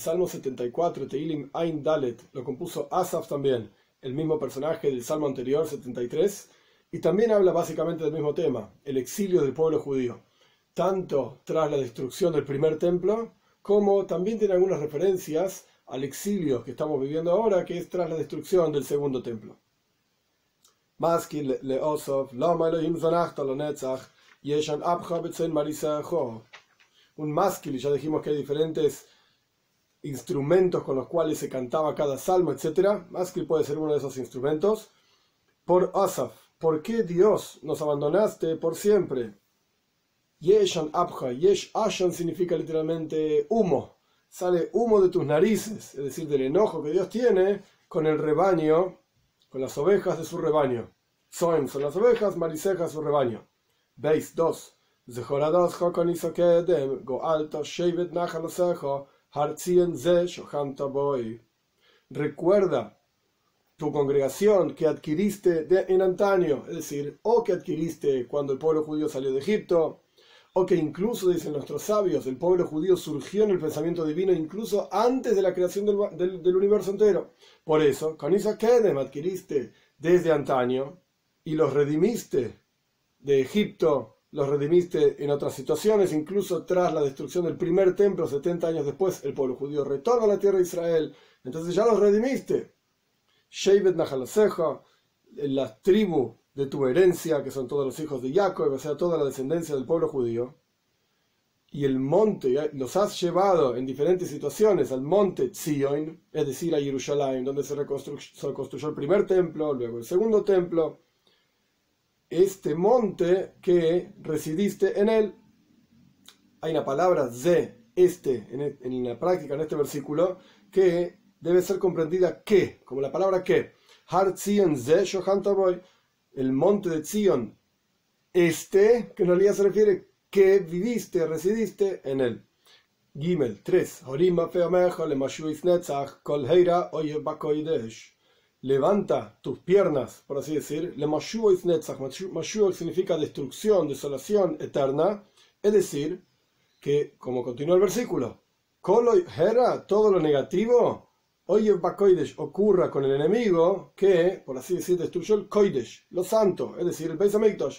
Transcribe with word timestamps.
el 0.00 0.04
Salmo 0.04 0.26
74, 0.26 1.06
Teilim 1.08 1.50
Ain 1.52 1.82
Dalet, 1.82 2.18
lo 2.32 2.42
compuso 2.42 2.88
Asaf 2.90 3.28
también, 3.28 3.70
el 4.00 4.14
mismo 4.14 4.38
personaje 4.38 4.88
del 4.88 5.04
Salmo 5.04 5.26
anterior, 5.26 5.66
73, 5.66 6.48
y 6.90 7.00
también 7.00 7.32
habla 7.32 7.52
básicamente 7.52 8.04
del 8.04 8.14
mismo 8.14 8.32
tema, 8.32 8.72
el 8.82 8.96
exilio 8.96 9.42
del 9.42 9.52
pueblo 9.52 9.78
judío, 9.78 10.18
tanto 10.72 11.42
tras 11.44 11.70
la 11.70 11.76
destrucción 11.76 12.32
del 12.32 12.44
primer 12.44 12.78
templo, 12.78 13.34
como 13.60 14.06
también 14.06 14.38
tiene 14.38 14.54
algunas 14.54 14.80
referencias 14.80 15.66
al 15.88 16.02
exilio 16.02 16.64
que 16.64 16.70
estamos 16.70 16.98
viviendo 16.98 17.32
ahora, 17.32 17.66
que 17.66 17.76
es 17.76 17.90
tras 17.90 18.08
la 18.08 18.16
destrucción 18.16 18.72
del 18.72 18.84
segundo 18.84 19.22
templo. 19.22 19.58
Un 27.16 27.32
maskil, 27.32 27.78
ya 27.78 27.92
dijimos 27.92 28.22
que 28.22 28.30
hay 28.30 28.36
diferentes 28.38 29.06
instrumentos 30.02 30.82
con 30.82 30.96
los 30.96 31.06
cuales 31.08 31.38
se 31.38 31.48
cantaba 31.48 31.94
cada 31.94 32.18
salmo, 32.18 32.52
etc. 32.52 33.04
Maskil 33.10 33.46
puede 33.46 33.64
ser 33.64 33.78
uno 33.78 33.92
de 33.92 33.98
esos 33.98 34.16
instrumentos. 34.16 34.90
Por 35.64 35.92
Asaf, 35.94 36.32
¿por 36.58 36.82
qué 36.82 37.02
Dios 37.02 37.58
nos 37.62 37.82
abandonaste 37.82 38.56
por 38.56 38.76
siempre? 38.76 39.34
Yeshan 40.38 40.90
Abha, 40.92 41.32
Yesh 41.32 41.70
Ashan 41.74 42.12
significa 42.12 42.56
literalmente 42.56 43.46
humo, 43.50 43.98
sale 44.28 44.70
humo 44.72 45.00
de 45.02 45.10
tus 45.10 45.26
narices, 45.26 45.94
es 45.94 46.04
decir, 46.04 46.28
del 46.28 46.42
enojo 46.42 46.82
que 46.82 46.92
Dios 46.92 47.10
tiene 47.10 47.62
con 47.88 48.06
el 48.06 48.18
rebaño, 48.18 48.98
con 49.50 49.60
las 49.60 49.76
ovejas 49.76 50.16
de 50.18 50.24
su 50.24 50.38
rebaño. 50.38 50.90
Soem 51.28 51.68
son 51.68 51.82
las 51.82 51.94
ovejas, 51.94 52.36
Mariseja 52.36 52.88
su 52.88 53.02
rebaño. 53.02 53.46
Veis 53.96 54.34
2. 54.34 54.76
Recuerda 62.10 63.00
tu 63.76 63.92
congregación 63.92 64.74
que 64.74 64.86
adquiriste 64.86 65.66
en 65.88 66.02
antaño, 66.02 66.64
es 66.68 66.76
decir, 66.76 67.18
o 67.22 67.42
que 67.42 67.52
adquiriste 67.52 68.26
cuando 68.26 68.52
el 68.52 68.58
pueblo 68.58 68.84
judío 68.84 69.08
salió 69.08 69.32
de 69.32 69.38
Egipto, 69.38 70.02
o 70.52 70.66
que 70.66 70.74
incluso, 70.74 71.30
dicen 71.30 71.52
nuestros 71.52 71.84
sabios, 71.84 72.26
el 72.26 72.36
pueblo 72.36 72.66
judío 72.66 72.96
surgió 72.96 73.44
en 73.44 73.50
el 73.50 73.60
pensamiento 73.60 74.04
divino 74.04 74.32
incluso 74.32 74.88
antes 74.92 75.36
de 75.36 75.42
la 75.42 75.54
creación 75.54 75.86
del, 75.86 76.56
universo 76.56 76.90
entero. 76.90 77.34
Por 77.64 77.82
eso, 77.82 78.16
con 78.16 78.34
Isa 78.34 78.58
Kedem 78.58 78.98
adquiriste 78.98 79.72
desde 79.96 80.32
antaño 80.32 80.98
y 81.44 81.54
los 81.54 81.72
redimiste 81.72 82.58
de 83.20 83.40
Egipto, 83.40 84.19
los 84.32 84.48
redimiste 84.48 85.22
en 85.22 85.30
otras 85.30 85.54
situaciones, 85.54 86.12
incluso 86.12 86.64
tras 86.64 86.94
la 86.94 87.02
destrucción 87.02 87.44
del 87.44 87.56
primer 87.56 87.96
templo, 87.96 88.26
70 88.26 88.68
años 88.68 88.86
después, 88.86 89.24
el 89.24 89.34
pueblo 89.34 89.56
judío 89.56 89.84
retorna 89.84 90.24
a 90.24 90.28
la 90.28 90.38
tierra 90.38 90.58
de 90.58 90.64
Israel, 90.64 91.14
entonces 91.44 91.74
ya 91.74 91.84
los 91.84 91.98
redimiste. 91.98 92.74
Shevet 93.50 93.96
Nahalaseja, 93.96 94.80
la 95.36 95.80
tribu 95.80 96.36
de 96.54 96.66
tu 96.66 96.86
herencia, 96.86 97.42
que 97.42 97.50
son 97.50 97.66
todos 97.66 97.86
los 97.86 97.98
hijos 97.98 98.22
de 98.22 98.32
Jacob, 98.32 98.72
o 98.72 98.78
sea, 98.78 98.96
toda 98.96 99.18
la 99.18 99.24
descendencia 99.24 99.74
del 99.74 99.86
pueblo 99.86 100.08
judío, 100.08 100.54
y 101.72 101.84
el 101.84 101.98
monte, 101.98 102.70
los 102.74 102.96
has 102.96 103.20
llevado 103.20 103.76
en 103.76 103.86
diferentes 103.86 104.28
situaciones 104.28 104.90
al 104.90 105.02
monte 105.02 105.52
Zion, 105.54 106.20
es 106.32 106.46
decir, 106.46 106.74
a 106.74 106.80
Jerusalén, 106.80 107.44
donde 107.44 107.62
se, 107.62 107.76
se 107.76 108.52
construyó 108.52 108.88
el 108.88 108.94
primer 108.94 109.26
templo, 109.26 109.72
luego 109.72 109.98
el 109.98 110.04
segundo 110.04 110.42
templo, 110.44 111.00
este 112.30 112.74
monte 112.74 113.56
que 113.60 114.12
residiste 114.22 114.98
en 114.98 115.08
él. 115.08 115.34
Hay 116.62 116.70
una 116.70 116.84
palabra 116.84 117.28
ze, 117.30 117.74
este, 117.94 118.46
en, 118.50 118.78
en 118.80 119.04
la 119.04 119.18
práctica, 119.18 119.54
en 119.54 119.60
este 119.60 119.76
versículo, 119.76 120.38
que 120.70 121.18
debe 121.40 121.60
ser 121.60 121.78
comprendida 121.78 122.42
que, 122.42 122.82
como 122.84 123.00
la 123.00 123.12
palabra 123.12 123.42
que. 123.42 123.72
Har 124.06 124.36
Zion 124.36 124.76
ze 124.76 125.04
el 126.34 126.52
monte 126.52 126.88
de 126.88 127.04
Zion, 127.04 127.56
este, 128.32 129.12
que 129.14 129.22
en 129.22 129.28
realidad 129.28 129.54
se 129.54 129.62
refiere 129.62 130.08
que 130.30 130.58
viviste, 130.58 131.26
residiste 131.26 132.00
en 132.04 132.20
él. 132.20 132.46
Gimel 133.18 133.62
3. 133.62 134.02
Levanta 138.62 139.38
tus 139.42 139.58
piernas, 139.60 140.22
por 140.26 140.38
así 140.38 140.54
decir. 140.54 140.94
Mashuach 140.96 142.74
significa 142.74 143.16
destrucción, 143.16 143.88
desolación 143.88 144.56
eterna. 144.60 145.24
Es 145.62 145.72
decir, 145.72 146.24
que, 146.80 147.16
como 147.18 147.42
continúa 147.42 147.76
el 147.76 147.82
versículo, 147.82 148.42
todo 148.82 150.10
lo 150.12 150.20
negativo 150.20 151.10
Oye 151.52 151.72
Bakoidesh 151.72 152.34
ocurra 152.36 152.88
con 152.92 153.04
el 153.04 153.10
enemigo 153.10 153.92
que, 153.96 154.40
por 154.46 154.56
así 154.56 154.76
decir, 154.76 154.96
destruyó 154.96 155.34
el 155.34 155.48
Koidesh, 155.48 156.06
lo 156.10 156.22
santo, 156.22 156.76
es 156.78 156.86
decir, 156.86 157.10
el 157.10 157.16
Beis 157.16 157.34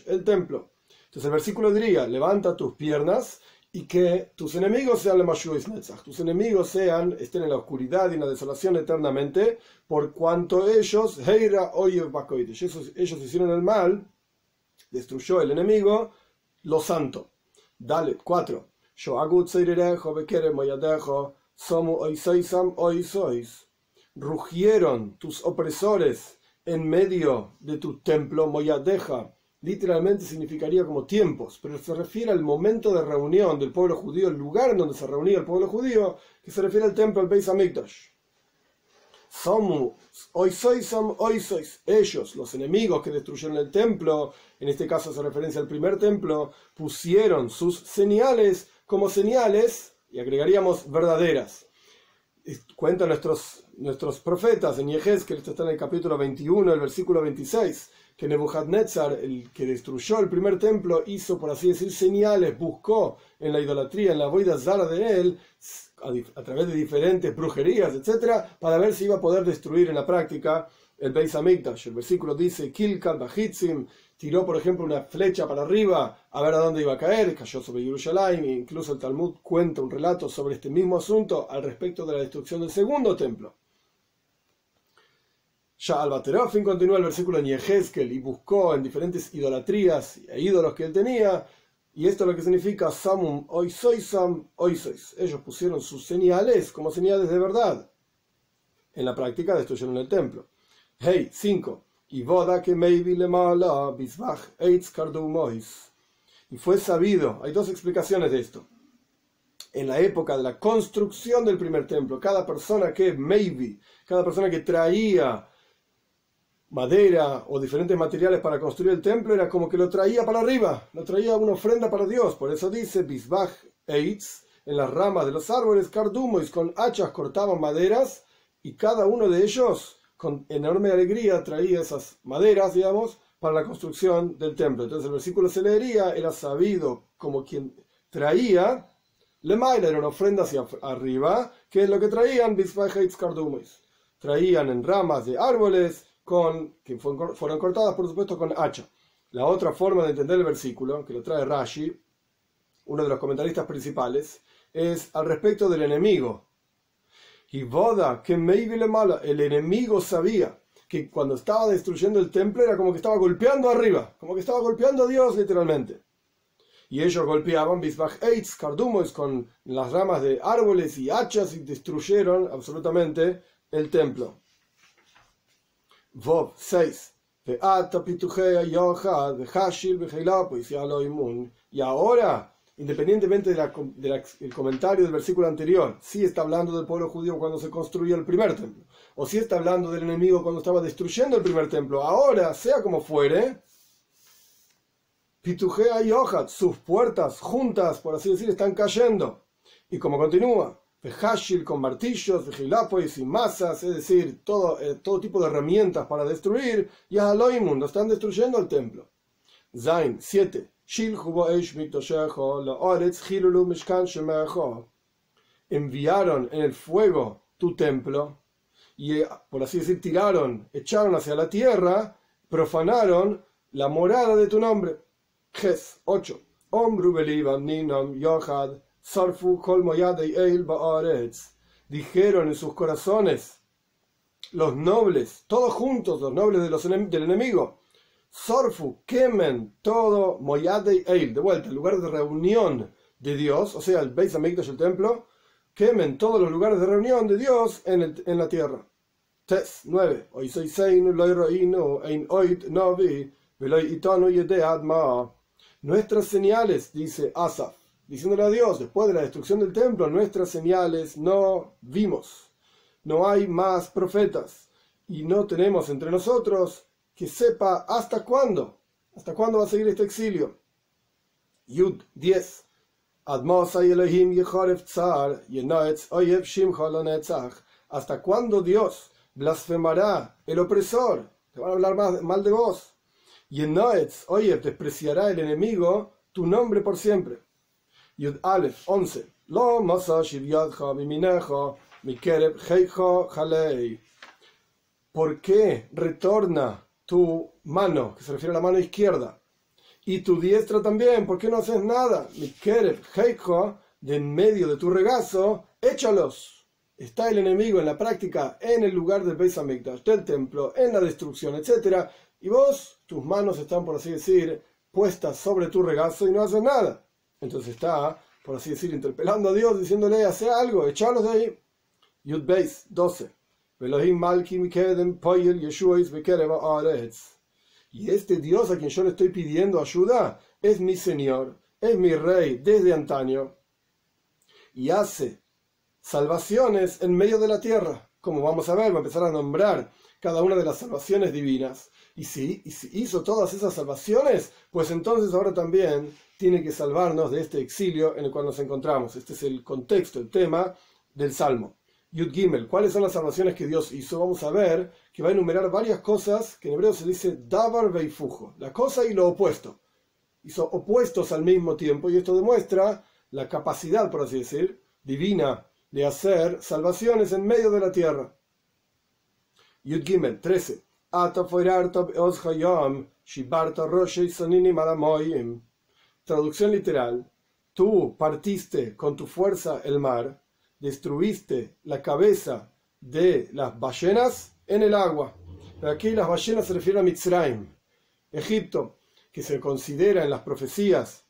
el 0.08 0.26
templo. 0.26 0.74
Entonces 1.06 1.24
el 1.24 1.32
versículo 1.32 1.72
diría, 1.72 2.06
levanta 2.06 2.58
tus 2.58 2.76
piernas 2.76 3.40
y 3.74 3.84
que 3.88 4.32
tus 4.36 4.56
enemigos 4.56 5.02
sean 5.02 5.18
le 5.18 5.24
Netzach, 5.24 6.04
tus 6.04 6.20
enemigos 6.20 6.70
sean, 6.70 7.16
estén 7.20 7.44
en 7.44 7.50
la 7.50 7.58
oscuridad 7.58 8.12
y 8.12 8.16
en 8.16 8.20
la 8.20 8.30
desolación 8.30 8.76
eternamente, 8.76 9.60
por 9.88 10.14
cuanto 10.14 10.68
ellos, 10.68 11.26
Heira 11.26 11.72
Oye 11.74 12.02
Bakoidesh, 12.04 12.64
ellos, 12.64 12.92
ellos 12.96 13.20
hicieron 13.22 13.50
el 13.52 13.62
mal, 13.62 14.06
destruyó 14.90 15.42
el 15.42 15.52
enemigo, 15.52 16.12
lo 16.64 16.82
santo. 16.82 17.30
Dale, 17.78 18.18
4. 18.24 18.68
Yo 18.96 19.20
agut 19.20 19.50
moyadejo 20.54 21.36
Somu 21.56 21.96
oisoisam 21.96 22.74
oisois. 22.76 23.68
Rugieron 24.16 25.18
tus 25.18 25.44
opresores 25.46 26.40
en 26.66 26.90
medio 26.90 27.54
de 27.60 27.78
tu 27.78 28.00
templo 28.00 28.48
Moyadeja. 28.48 29.34
Literalmente 29.64 30.26
significaría 30.26 30.84
como 30.84 31.06
tiempos, 31.06 31.60
pero 31.62 31.78
se 31.78 31.94
refiere 31.94 32.32
al 32.32 32.42
momento 32.42 32.94
de 32.94 33.06
reunión 33.06 33.60
del 33.60 33.72
pueblo 33.72 33.96
judío, 33.96 34.30
el 34.30 34.36
lugar 34.36 34.72
en 34.72 34.78
donde 34.78 34.96
se 34.96 35.06
reunía 35.06 35.38
el 35.38 35.46
pueblo 35.46 35.68
judío, 35.68 36.18
que 36.44 36.50
se 36.50 36.64
refiere 36.64 36.88
al 36.88 36.96
templo, 36.96 37.22
al 37.22 37.28
Beis 37.28 37.48
Hamikdash. 37.48 38.10
Somu, 39.30 39.96
oisoisam 40.34 41.16
oisois. 41.20 41.82
Ellos, 41.86 42.36
los 42.36 42.54
enemigos 42.56 43.02
que 43.02 43.12
destruyeron 43.12 43.58
el 43.58 43.72
templo, 43.72 44.34
en 44.60 44.68
este 44.68 44.88
caso 44.88 45.12
hace 45.12 45.22
referencia 45.22 45.62
al 45.62 45.68
primer 45.68 45.98
templo, 45.98 46.52
pusieron 46.74 47.50
sus 47.50 47.80
señales 47.80 48.68
como 48.86 49.10
señales 49.10 49.94
y 50.10 50.20
agregaríamos 50.20 50.92
verdaderas. 50.92 51.68
Cuentan 52.76 53.10
nuestros, 53.10 53.66
nuestros 53.78 54.20
profetas 54.20 54.80
en 54.80 54.88
que 54.88 55.12
esto 55.12 55.52
está 55.52 55.64
en 55.64 55.70
el 55.70 55.78
capítulo 55.78 56.18
21, 56.18 56.74
el 56.74 56.80
versículo 56.80 57.22
26, 57.22 57.92
que 58.18 58.28
Nebuchadnezzar, 58.28 59.14
el 59.14 59.52
que 59.52 59.68
destruyó 59.68 60.20
el 60.20 60.30
primer 60.30 60.58
templo, 60.58 61.04
hizo, 61.06 61.38
por 61.40 61.52
así 61.52 61.70
decir, 61.70 61.92
señales, 61.92 62.58
buscó 62.58 63.18
en 63.40 63.54
la 63.54 63.60
idolatría, 63.60 64.14
en 64.14 64.20
la 64.20 64.28
boida 64.28 64.58
zara 64.58 64.88
de 64.88 65.22
él, 65.22 65.40
a, 66.36 66.44
través 66.44 66.68
de 66.68 66.74
diferentes 66.74 67.36
brujerías, 67.36 67.94
etcétera, 67.94 68.58
para 68.60 68.80
ver 68.80 68.94
si 68.96 69.06
iba 69.06 69.18
a 69.18 69.22
poder 69.22 69.46
destruir 69.46 69.90
en 69.90 69.96
la 69.96 70.06
práctica 70.06 70.68
el 70.98 71.12
Beis 71.12 71.36
Hamikdash. 71.36 71.88
El 71.88 71.96
versículo 71.96 72.34
dice, 72.34 72.72
Kilkan 72.72 73.20
Bahitzim, 73.20 73.86
tiró, 74.22 74.46
por 74.46 74.56
ejemplo, 74.56 74.86
una 74.86 75.02
flecha 75.02 75.48
para 75.48 75.64
arriba 75.64 76.28
a 76.30 76.42
ver 76.44 76.54
a 76.54 76.60
dónde 76.60 76.84
iba 76.84 76.94
a 76.94 76.98
caer, 76.98 77.34
cayó 77.34 77.60
sobre 77.60 77.82
Jerusalén, 77.82 78.44
e 78.44 78.52
incluso 78.52 78.94
el 78.94 79.00
Talmud 79.00 79.38
cuenta 79.42 79.82
un 79.82 79.90
relato 79.90 80.30
sobre 80.30 80.54
este 80.54 80.70
mismo 80.70 80.98
asunto 80.98 81.50
al 81.50 81.64
respecto 81.64 82.06
de 82.06 82.14
la 82.14 82.20
destrucción 82.20 82.62
del 82.62 82.70
segundo 82.70 83.16
templo. 83.16 83.56
Ya 85.80 86.04
Albaterofin 86.04 86.64
continúa 86.64 86.98
el 86.98 87.06
versículo 87.06 87.40
en 87.40 87.48
y 87.48 88.20
buscó 88.20 88.76
en 88.76 88.84
diferentes 88.84 89.34
idolatrías 89.34 90.20
e 90.28 90.40
ídolos 90.40 90.76
que 90.76 90.86
él 90.86 90.94
tenía, 90.94 91.48
y 91.96 92.08
esto 92.08 92.24
es 92.24 92.28
lo 92.30 92.36
que 92.36 92.44
significa 92.44 92.92
Samum 92.92 93.46
Oisoisam 93.48 94.50
Oisois. 94.58 95.16
Ellos 95.18 95.42
pusieron 95.42 95.82
sus 95.82 96.06
señales 96.06 96.72
como 96.72 96.92
señales 96.92 97.28
de 97.28 97.40
verdad. 97.40 97.90
En 98.94 99.04
la 99.04 99.16
práctica 99.16 99.56
destruyeron 99.56 99.98
el 99.98 100.08
templo. 100.08 100.46
Hey, 101.00 101.30
5. 101.34 101.86
Y 106.50 106.58
fue 106.58 106.78
sabido, 106.78 107.40
hay 107.44 107.54
dos 107.54 107.70
explicaciones 107.70 108.32
de 108.32 108.40
esto. 108.42 108.68
En 109.72 109.88
la 109.88 110.00
época 110.00 110.36
de 110.36 110.44
la 110.44 110.60
construcción 110.60 111.46
del 111.46 111.58
primer 111.58 111.88
templo, 111.88 112.20
cada 112.20 112.46
persona 112.46 112.94
que 112.94 113.14
maybe, 113.14 113.80
cada 114.06 114.26
persona 114.26 114.50
que 114.50 114.60
traía 114.60 115.48
madera 116.72 117.46
o 117.48 117.60
diferentes 117.60 117.98
materiales 117.98 118.42
para 118.42 118.60
construir 118.60 118.92
el 118.92 119.02
templo 119.02 119.34
era 119.34 119.48
como 119.48 119.70
que 119.70 119.78
lo 119.78 119.90
traía 119.90 120.26
para 120.26 120.42
arriba, 120.42 120.90
lo 120.92 121.06
traía 121.06 121.38
una 121.38 121.54
ofrenda 121.54 121.90
para 121.90 122.06
Dios. 122.06 122.36
Por 122.36 122.52
eso 122.52 122.70
dice 122.70 123.04
Bisbach 123.04 123.52
Eitz, 123.88 124.44
en 124.66 124.76
las 124.76 124.90
ramas 124.90 125.26
de 125.26 125.32
los 125.32 125.50
árboles 125.50 125.88
cardumois 125.88 126.50
con 126.50 126.74
hachas 126.76 127.12
cortaban 127.12 127.62
maderas 127.62 128.26
y 128.62 128.76
cada 128.76 129.06
uno 129.06 129.30
de 129.30 129.44
ellos 129.44 130.01
con 130.22 130.46
enorme 130.50 130.92
alegría 130.92 131.44
traía 131.44 131.82
esas 131.82 132.20
maderas, 132.22 132.76
digamos, 132.76 133.18
para 133.40 133.56
la 133.56 133.66
construcción 133.66 134.38
del 134.38 134.56
templo. 134.56 134.84
Entonces 134.84 135.08
el 135.08 135.14
versículo 135.14 135.50
se 135.50 135.64
leería, 135.64 136.12
era 136.12 136.32
sabido 136.32 137.06
como 137.18 137.44
quien 137.44 137.74
traía 138.12 138.88
Lemaila 139.44 139.88
era 139.88 139.98
una 139.98 140.10
ofrenda 140.10 140.44
hacia 140.44 140.64
arriba, 140.84 141.52
que 141.68 141.82
es 141.82 141.90
lo 141.90 142.00
que 142.00 142.08
traían 142.08 142.56
Bisbaheitz 142.56 143.18
Cardumois. 143.18 143.82
Traían 144.20 144.70
en 144.70 144.84
ramas 144.84 145.26
de 145.26 145.40
árboles 145.40 146.06
con, 146.24 146.76
que 146.84 147.00
fueron 147.00 147.58
cortadas, 147.58 147.96
por 147.96 148.08
supuesto, 148.08 148.38
con 148.38 148.54
hacha. 148.56 148.88
La 149.32 149.48
otra 149.48 149.72
forma 149.74 150.04
de 150.04 150.12
entender 150.12 150.38
el 150.38 150.46
versículo, 150.46 151.04
que 151.04 151.14
lo 151.14 151.24
trae 151.24 151.44
Rashi, 151.46 152.00
uno 152.86 153.02
de 153.02 153.10
los 153.10 153.18
comentaristas 153.18 153.66
principales, 153.66 154.42
es 154.72 155.10
al 155.16 155.26
respecto 155.26 155.68
del 155.68 155.82
enemigo. 155.82 156.46
Y 157.52 157.64
boda 157.64 158.24
que 158.24 158.38
mala, 158.38 159.20
el 159.24 159.42
enemigo 159.42 160.00
sabía 160.00 160.58
que 160.88 161.10
cuando 161.10 161.36
estaba 161.36 161.68
destruyendo 161.68 162.20
el 162.20 162.32
templo 162.32 162.64
era 162.64 162.78
como 162.78 162.92
que 162.92 162.98
estaba 162.98 163.18
golpeando 163.18 163.70
arriba, 163.70 164.16
como 164.20 164.34
que 164.34 164.40
estaba 164.40 164.60
golpeando 164.60 165.04
a 165.04 165.08
Dios 165.08 165.36
literalmente. 165.36 166.02
Y 166.90 167.02
ellos 167.02 167.26
golpeaban 167.26 167.82
Bisbach 167.82 168.22
Eitz, 168.24 168.56
Cardumos, 168.56 169.12
con 169.12 169.50
las 169.66 169.92
ramas 169.92 170.22
de 170.22 170.40
árboles 170.42 170.98
y 170.98 171.10
hachas 171.10 171.54
y 171.56 171.60
destruyeron 171.60 172.50
absolutamente 172.52 173.44
el 173.72 173.90
templo. 173.90 174.42
Vov 176.14 176.54
6. 176.56 177.14
Y 181.72 181.82
ahora, 181.82 182.56
independientemente 182.78 183.54
del 183.54 184.54
comentario 184.54 185.04
del 185.04 185.14
versículo 185.14 185.48
anterior, 185.48 185.98
si 186.02 186.24
está 186.24 186.42
hablando 186.42 186.76
del 186.76 186.86
pueblo 186.86 187.10
judío 187.10 187.38
cuando 187.38 187.60
se 187.60 187.70
construyó 187.70 188.16
el 188.16 188.26
primer 188.26 188.56
templo, 188.56 188.86
o 189.16 189.26
si 189.26 189.38
está 189.38 189.58
hablando 189.58 189.92
del 189.92 190.04
enemigo 190.04 190.42
cuando 190.42 190.62
estaba 190.62 190.82
destruyendo 190.82 191.38
el 191.38 191.44
primer 191.44 191.70
templo, 191.70 192.02
ahora, 192.02 192.54
sea 192.54 192.82
como 192.82 193.02
fuere, 193.02 193.64
Pitujea 195.42 196.04
y 196.04 196.12
sus 196.48 196.78
puertas 196.78 197.40
juntas, 197.40 198.00
por 198.00 198.14
así 198.14 198.30
decir, 198.30 198.50
están 198.50 198.76
cayendo. 198.76 199.48
Y 199.90 199.98
como 199.98 200.20
continúa, 200.20 200.80
Hashil 201.04 201.64
con 201.64 201.82
martillos, 201.82 202.46
Vejilapois 202.46 203.18
y 203.18 203.26
masas, 203.26 203.82
es 203.82 203.96
decir, 203.96 204.44
todo, 204.44 204.80
eh, 204.80 204.96
todo 205.02 205.20
tipo 205.20 205.42
de 205.42 205.48
herramientas 205.48 206.06
para 206.06 206.26
destruir, 206.26 206.92
y 207.10 207.18
a 207.18 207.32
Aloimundo 207.32 207.88
están 207.88 208.08
destruyendo 208.08 208.60
el 208.60 208.68
templo. 208.68 209.10
Zain 209.76 210.22
7. 210.22 210.70
Enviaron 215.70 216.50
en 216.52 216.62
el 216.62 216.74
fuego 216.74 217.44
tu 217.58 217.76
templo, 217.78 218.38
y 218.98 219.22
eh, 219.22 219.30
por 219.50 219.64
así 219.64 219.80
decir, 219.80 220.02
tiraron, 220.02 220.68
echaron 220.74 221.16
hacia 221.16 221.34
la 221.36 221.50
tierra, 221.50 222.20
profanaron 222.50 223.42
la 223.72 223.88
morada 223.88 224.36
de 224.36 224.48
tu 224.48 224.60
nombre. 224.60 225.00
Ges 225.54 226.02
8. 226.04 226.42
Ombru 226.72 227.14
belivan 227.14 227.66
ninam 227.66 228.20
yohad 228.20 228.82
sarfu 229.02 229.62
kol 229.62 229.82
eil 229.98 230.66
ba'aretz. 230.66 231.54
Dijeron 231.88 232.50
en 232.50 232.56
sus 232.56 232.74
corazones 232.74 233.62
los 234.52 234.76
nobles, 234.76 235.46
todos 235.48 235.74
juntos, 235.74 236.20
los 236.20 236.34
nobles 236.34 236.64
del 237.10 237.24
enemigo. 237.24 237.81
Sarfu, 238.32 239.04
quemen 239.06 239.76
todo 239.82 240.40
moyadei 240.40 241.04
eil, 241.06 241.34
de 241.34 241.42
vuelta, 241.42 241.68
el 241.68 241.76
lugar 241.76 242.00
de 242.00 242.10
reunión 242.10 242.90
de 243.20 243.36
Dios, 243.36 243.76
o 243.76 243.82
sea, 243.82 244.00
el 244.00 244.10
Beis 244.10 244.34
Hamikdash, 244.36 244.70
el 244.70 244.78
templo, 244.78 245.28
quemen 245.74 246.18
todos 246.18 246.40
los 246.40 246.50
lugares 246.50 246.80
de 246.80 246.86
reunión 246.86 247.28
de 247.28 247.38
Dios 247.38 247.82
en, 247.86 248.02
el, 248.02 248.24
en 248.26 248.38
la 248.38 248.48
tierra. 248.48 248.88
Tes 249.46 249.82
9. 249.84 250.30
Hoy 250.32 250.48
soy 250.48 250.70
sein, 250.70 251.12
loiro 251.14 251.50
ein 251.50 252.26
oit 252.30 252.70
novi, 252.70 253.30
veloy 253.60 253.94
itano 253.94 254.30
yede 254.30 254.64
adma. 254.64 255.30
Nuestras 255.82 256.26
señales, 256.28 256.94
dice 256.94 257.34
Asaf, 257.36 257.76
diciéndole 258.08 258.44
a 258.44 258.50
Dios, 258.50 258.80
después 258.80 259.10
de 259.10 259.14
la 259.14 259.24
destrucción 259.24 259.60
del 259.60 259.74
templo, 259.74 260.10
nuestras 260.10 260.50
señales 260.50 261.18
no 261.18 261.74
vimos. 261.82 262.50
No 263.04 263.28
hay 263.28 263.46
más 263.48 263.90
profetas. 263.90 264.70
Y 265.10 265.24
no 265.24 265.46
tenemos 265.46 265.90
entre 265.90 266.12
nosotros 266.12 266.86
que 267.22 267.28
sepa 267.28 267.86
hasta 267.88 268.26
cuándo. 268.26 268.80
¿Hasta 269.16 269.36
cuándo 269.36 269.60
va 269.60 269.66
a 269.66 269.68
seguir 269.68 269.88
este 269.90 270.02
exilio? 270.02 270.58
Yud 271.68 272.02
10. 272.16 272.66
¿Hasta 277.90 278.22
cuándo 278.24 278.64
Dios 278.64 279.12
blasfemará 279.36 280.36
el 280.48 280.58
opresor? 280.58 281.30
Te 281.52 281.60
van 281.60 281.70
a 281.70 281.74
hablar 281.74 282.24
mal 282.24 282.44
de 282.44 282.52
vos. 282.52 282.96
Y 283.52 283.66
en 283.66 283.76
Noetz, 283.76 284.26
oye, 284.28 284.58
despreciará 284.58 285.30
el 285.30 285.38
enemigo 285.38 286.14
tu 286.32 286.48
nombre 286.48 286.82
por 286.82 286.98
siempre. 286.98 287.38
Yud 288.18 288.38
Aleph 288.42 288.82
11. 288.88 289.32
Lo 289.46 289.80
¿Por 295.12 295.40
qué 295.40 295.88
retorna 295.92 296.88
tu 297.12 297.52
mano, 297.66 298.16
que 298.16 298.24
se 298.24 298.32
refiere 298.32 298.52
a 298.52 298.60
la 298.60 298.62
mano 298.62 298.80
izquierda, 298.80 299.38
y 300.06 300.22
tu 300.22 300.40
diestra 300.40 300.82
también? 300.82 301.26
¿Por 301.26 301.38
qué 301.38 301.50
no 301.50 301.58
haces 301.58 301.84
nada? 301.84 302.30
de 304.00 304.16
en 304.16 304.34
medio 304.34 304.70
de 304.70 304.78
tu 304.78 304.90
regazo, 304.90 305.66
échalos. 305.82 306.66
Está 306.96 307.30
el 307.30 307.40
enemigo 307.40 307.80
en 307.80 307.86
la 307.88 307.98
práctica, 307.98 308.58
en 308.62 308.86
el 308.86 308.96
lugar 308.96 309.26
del 309.26 309.36
Beis 309.36 309.58
Hamikdash, 309.58 310.04
del 310.04 310.24
templo, 310.24 310.74
en 310.74 310.94
la 310.94 311.02
destrucción, 311.02 311.56
etc. 311.56 312.08
Y 312.40 312.48
vos, 312.48 313.02
tus 313.06 313.26
manos 313.26 313.60
están, 313.60 313.84
por 313.84 313.98
así 313.98 314.12
decir, 314.12 314.64
puestas 314.90 315.36
sobre 315.36 315.68
tu 315.68 315.84
regazo 315.84 316.30
y 316.30 316.32
no 316.32 316.44
haces 316.44 316.64
nada. 316.64 317.06
Entonces 317.42 317.74
está, 317.74 318.18
por 318.46 318.56
así 318.56 318.70
decir, 318.70 318.94
interpelando 318.94 319.50
a 319.50 319.54
Dios, 319.54 319.78
diciéndole, 319.78 320.24
hace 320.24 320.50
algo, 320.50 320.88
echalos 320.88 321.24
de 321.24 321.30
ahí. 321.30 321.60
Yud 322.24 322.46
Beis 322.46 322.86
12. 322.88 323.41
Y 327.92 328.12
este 328.12 328.38
Dios 328.38 328.70
a 328.70 328.78
quien 328.78 328.92
yo 328.92 329.04
le 329.04 329.10
estoy 329.10 329.30
pidiendo 329.30 329.82
ayuda 329.82 330.40
es 330.62 330.80
mi 330.80 330.96
Señor, 330.96 331.60
es 331.82 331.98
mi 331.98 332.14
Rey 332.14 332.60
desde 332.60 332.94
antaño. 332.94 333.58
Y 334.76 334.92
hace 334.92 335.42
salvaciones 336.00 337.02
en 337.02 337.18
medio 337.18 337.40
de 337.40 337.48
la 337.48 337.60
tierra. 337.60 338.08
Como 338.22 338.44
vamos 338.44 338.70
a 338.70 338.76
ver, 338.76 338.92
va 338.92 338.98
a 338.98 339.00
empezar 339.00 339.24
a 339.24 339.32
nombrar 339.32 339.92
cada 340.20 340.44
una 340.44 340.56
de 340.56 340.64
las 340.64 340.78
salvaciones 340.78 341.34
divinas. 341.34 341.90
Y 342.16 342.26
si, 342.26 342.62
hizo 342.94 343.24
todas 343.24 343.52
esas 343.56 343.74
salvaciones, 343.74 344.54
pues 344.70 344.92
entonces 344.92 345.34
ahora 345.34 345.56
también 345.56 346.16
tiene 346.38 346.62
que 346.62 346.72
salvarnos 346.72 347.32
de 347.32 347.42
este 347.42 347.60
exilio 347.60 348.16
en 348.16 348.26
el 348.26 348.32
cual 348.32 348.46
nos 348.46 348.60
encontramos. 348.60 349.16
Este 349.16 349.34
es 349.34 349.42
el 349.42 349.64
contexto, 349.64 350.20
el 350.20 350.30
tema 350.30 350.76
del 351.16 351.34
Salmo. 351.34 351.81
Yud 352.14 352.34
Gimel, 352.34 352.68
¿cuáles 352.68 352.92
son 352.92 353.04
las 353.04 353.14
salvaciones 353.14 353.56
que 353.56 353.68
Dios 353.68 353.94
hizo? 353.94 354.20
Vamos 354.20 354.44
a 354.44 354.52
ver 354.52 354.92
que 355.14 355.24
va 355.24 355.30
a 355.30 355.32
enumerar 355.32 355.72
varias 355.72 356.02
cosas 356.02 356.58
que 356.58 356.68
en 356.68 356.74
hebreo 356.74 356.92
se 356.92 357.06
dice 357.06 357.38
Davar 357.48 357.90
Veifujo, 357.90 358.54
la 358.58 358.74
cosa 358.74 359.06
y 359.06 359.14
lo 359.14 359.30
opuesto. 359.30 359.80
Hizo 360.44 360.66
opuestos 360.66 361.32
al 361.32 361.44
mismo 361.44 361.78
tiempo 361.78 362.10
y 362.10 362.18
esto 362.18 362.36
demuestra 362.36 363.06
la 363.30 363.48
capacidad, 363.48 364.12
por 364.12 364.24
así 364.24 364.40
decir, 364.40 364.84
divina 365.02 365.66
de 365.90 366.06
hacer 366.06 366.62
salvaciones 366.62 367.32
en 367.32 367.48
medio 367.48 367.72
de 367.72 367.80
la 367.80 367.94
tierra. 367.94 368.36
Yud 369.84 370.04
Gimel 370.04 370.42
13. 370.42 370.84
Traducción 376.26 376.72
literal. 376.72 377.32
Tú 377.74 378.18
partiste 378.18 378.98
con 378.98 379.16
tu 379.16 379.28
fuerza 379.28 379.80
el 379.86 380.00
mar, 380.00 380.41
destruiste 380.82 381.78
la 381.84 382.02
cabeza 382.02 382.70
de 383.00 383.50
las 383.54 383.80
ballenas 383.80 384.56
en 384.68 384.84
el 384.84 384.94
agua. 384.94 385.34
Aquí 385.84 386.10
las 386.12 386.28
ballenas 386.28 386.66
se 386.66 386.74
refieren 386.74 387.02
a 387.02 387.04
Mitzrayim, 387.04 387.68
Egipto, 388.32 388.98
que 389.32 389.44
se 389.44 389.60
considera 389.60 390.24
en 390.24 390.30
las 390.30 390.42
profecías 390.42 391.26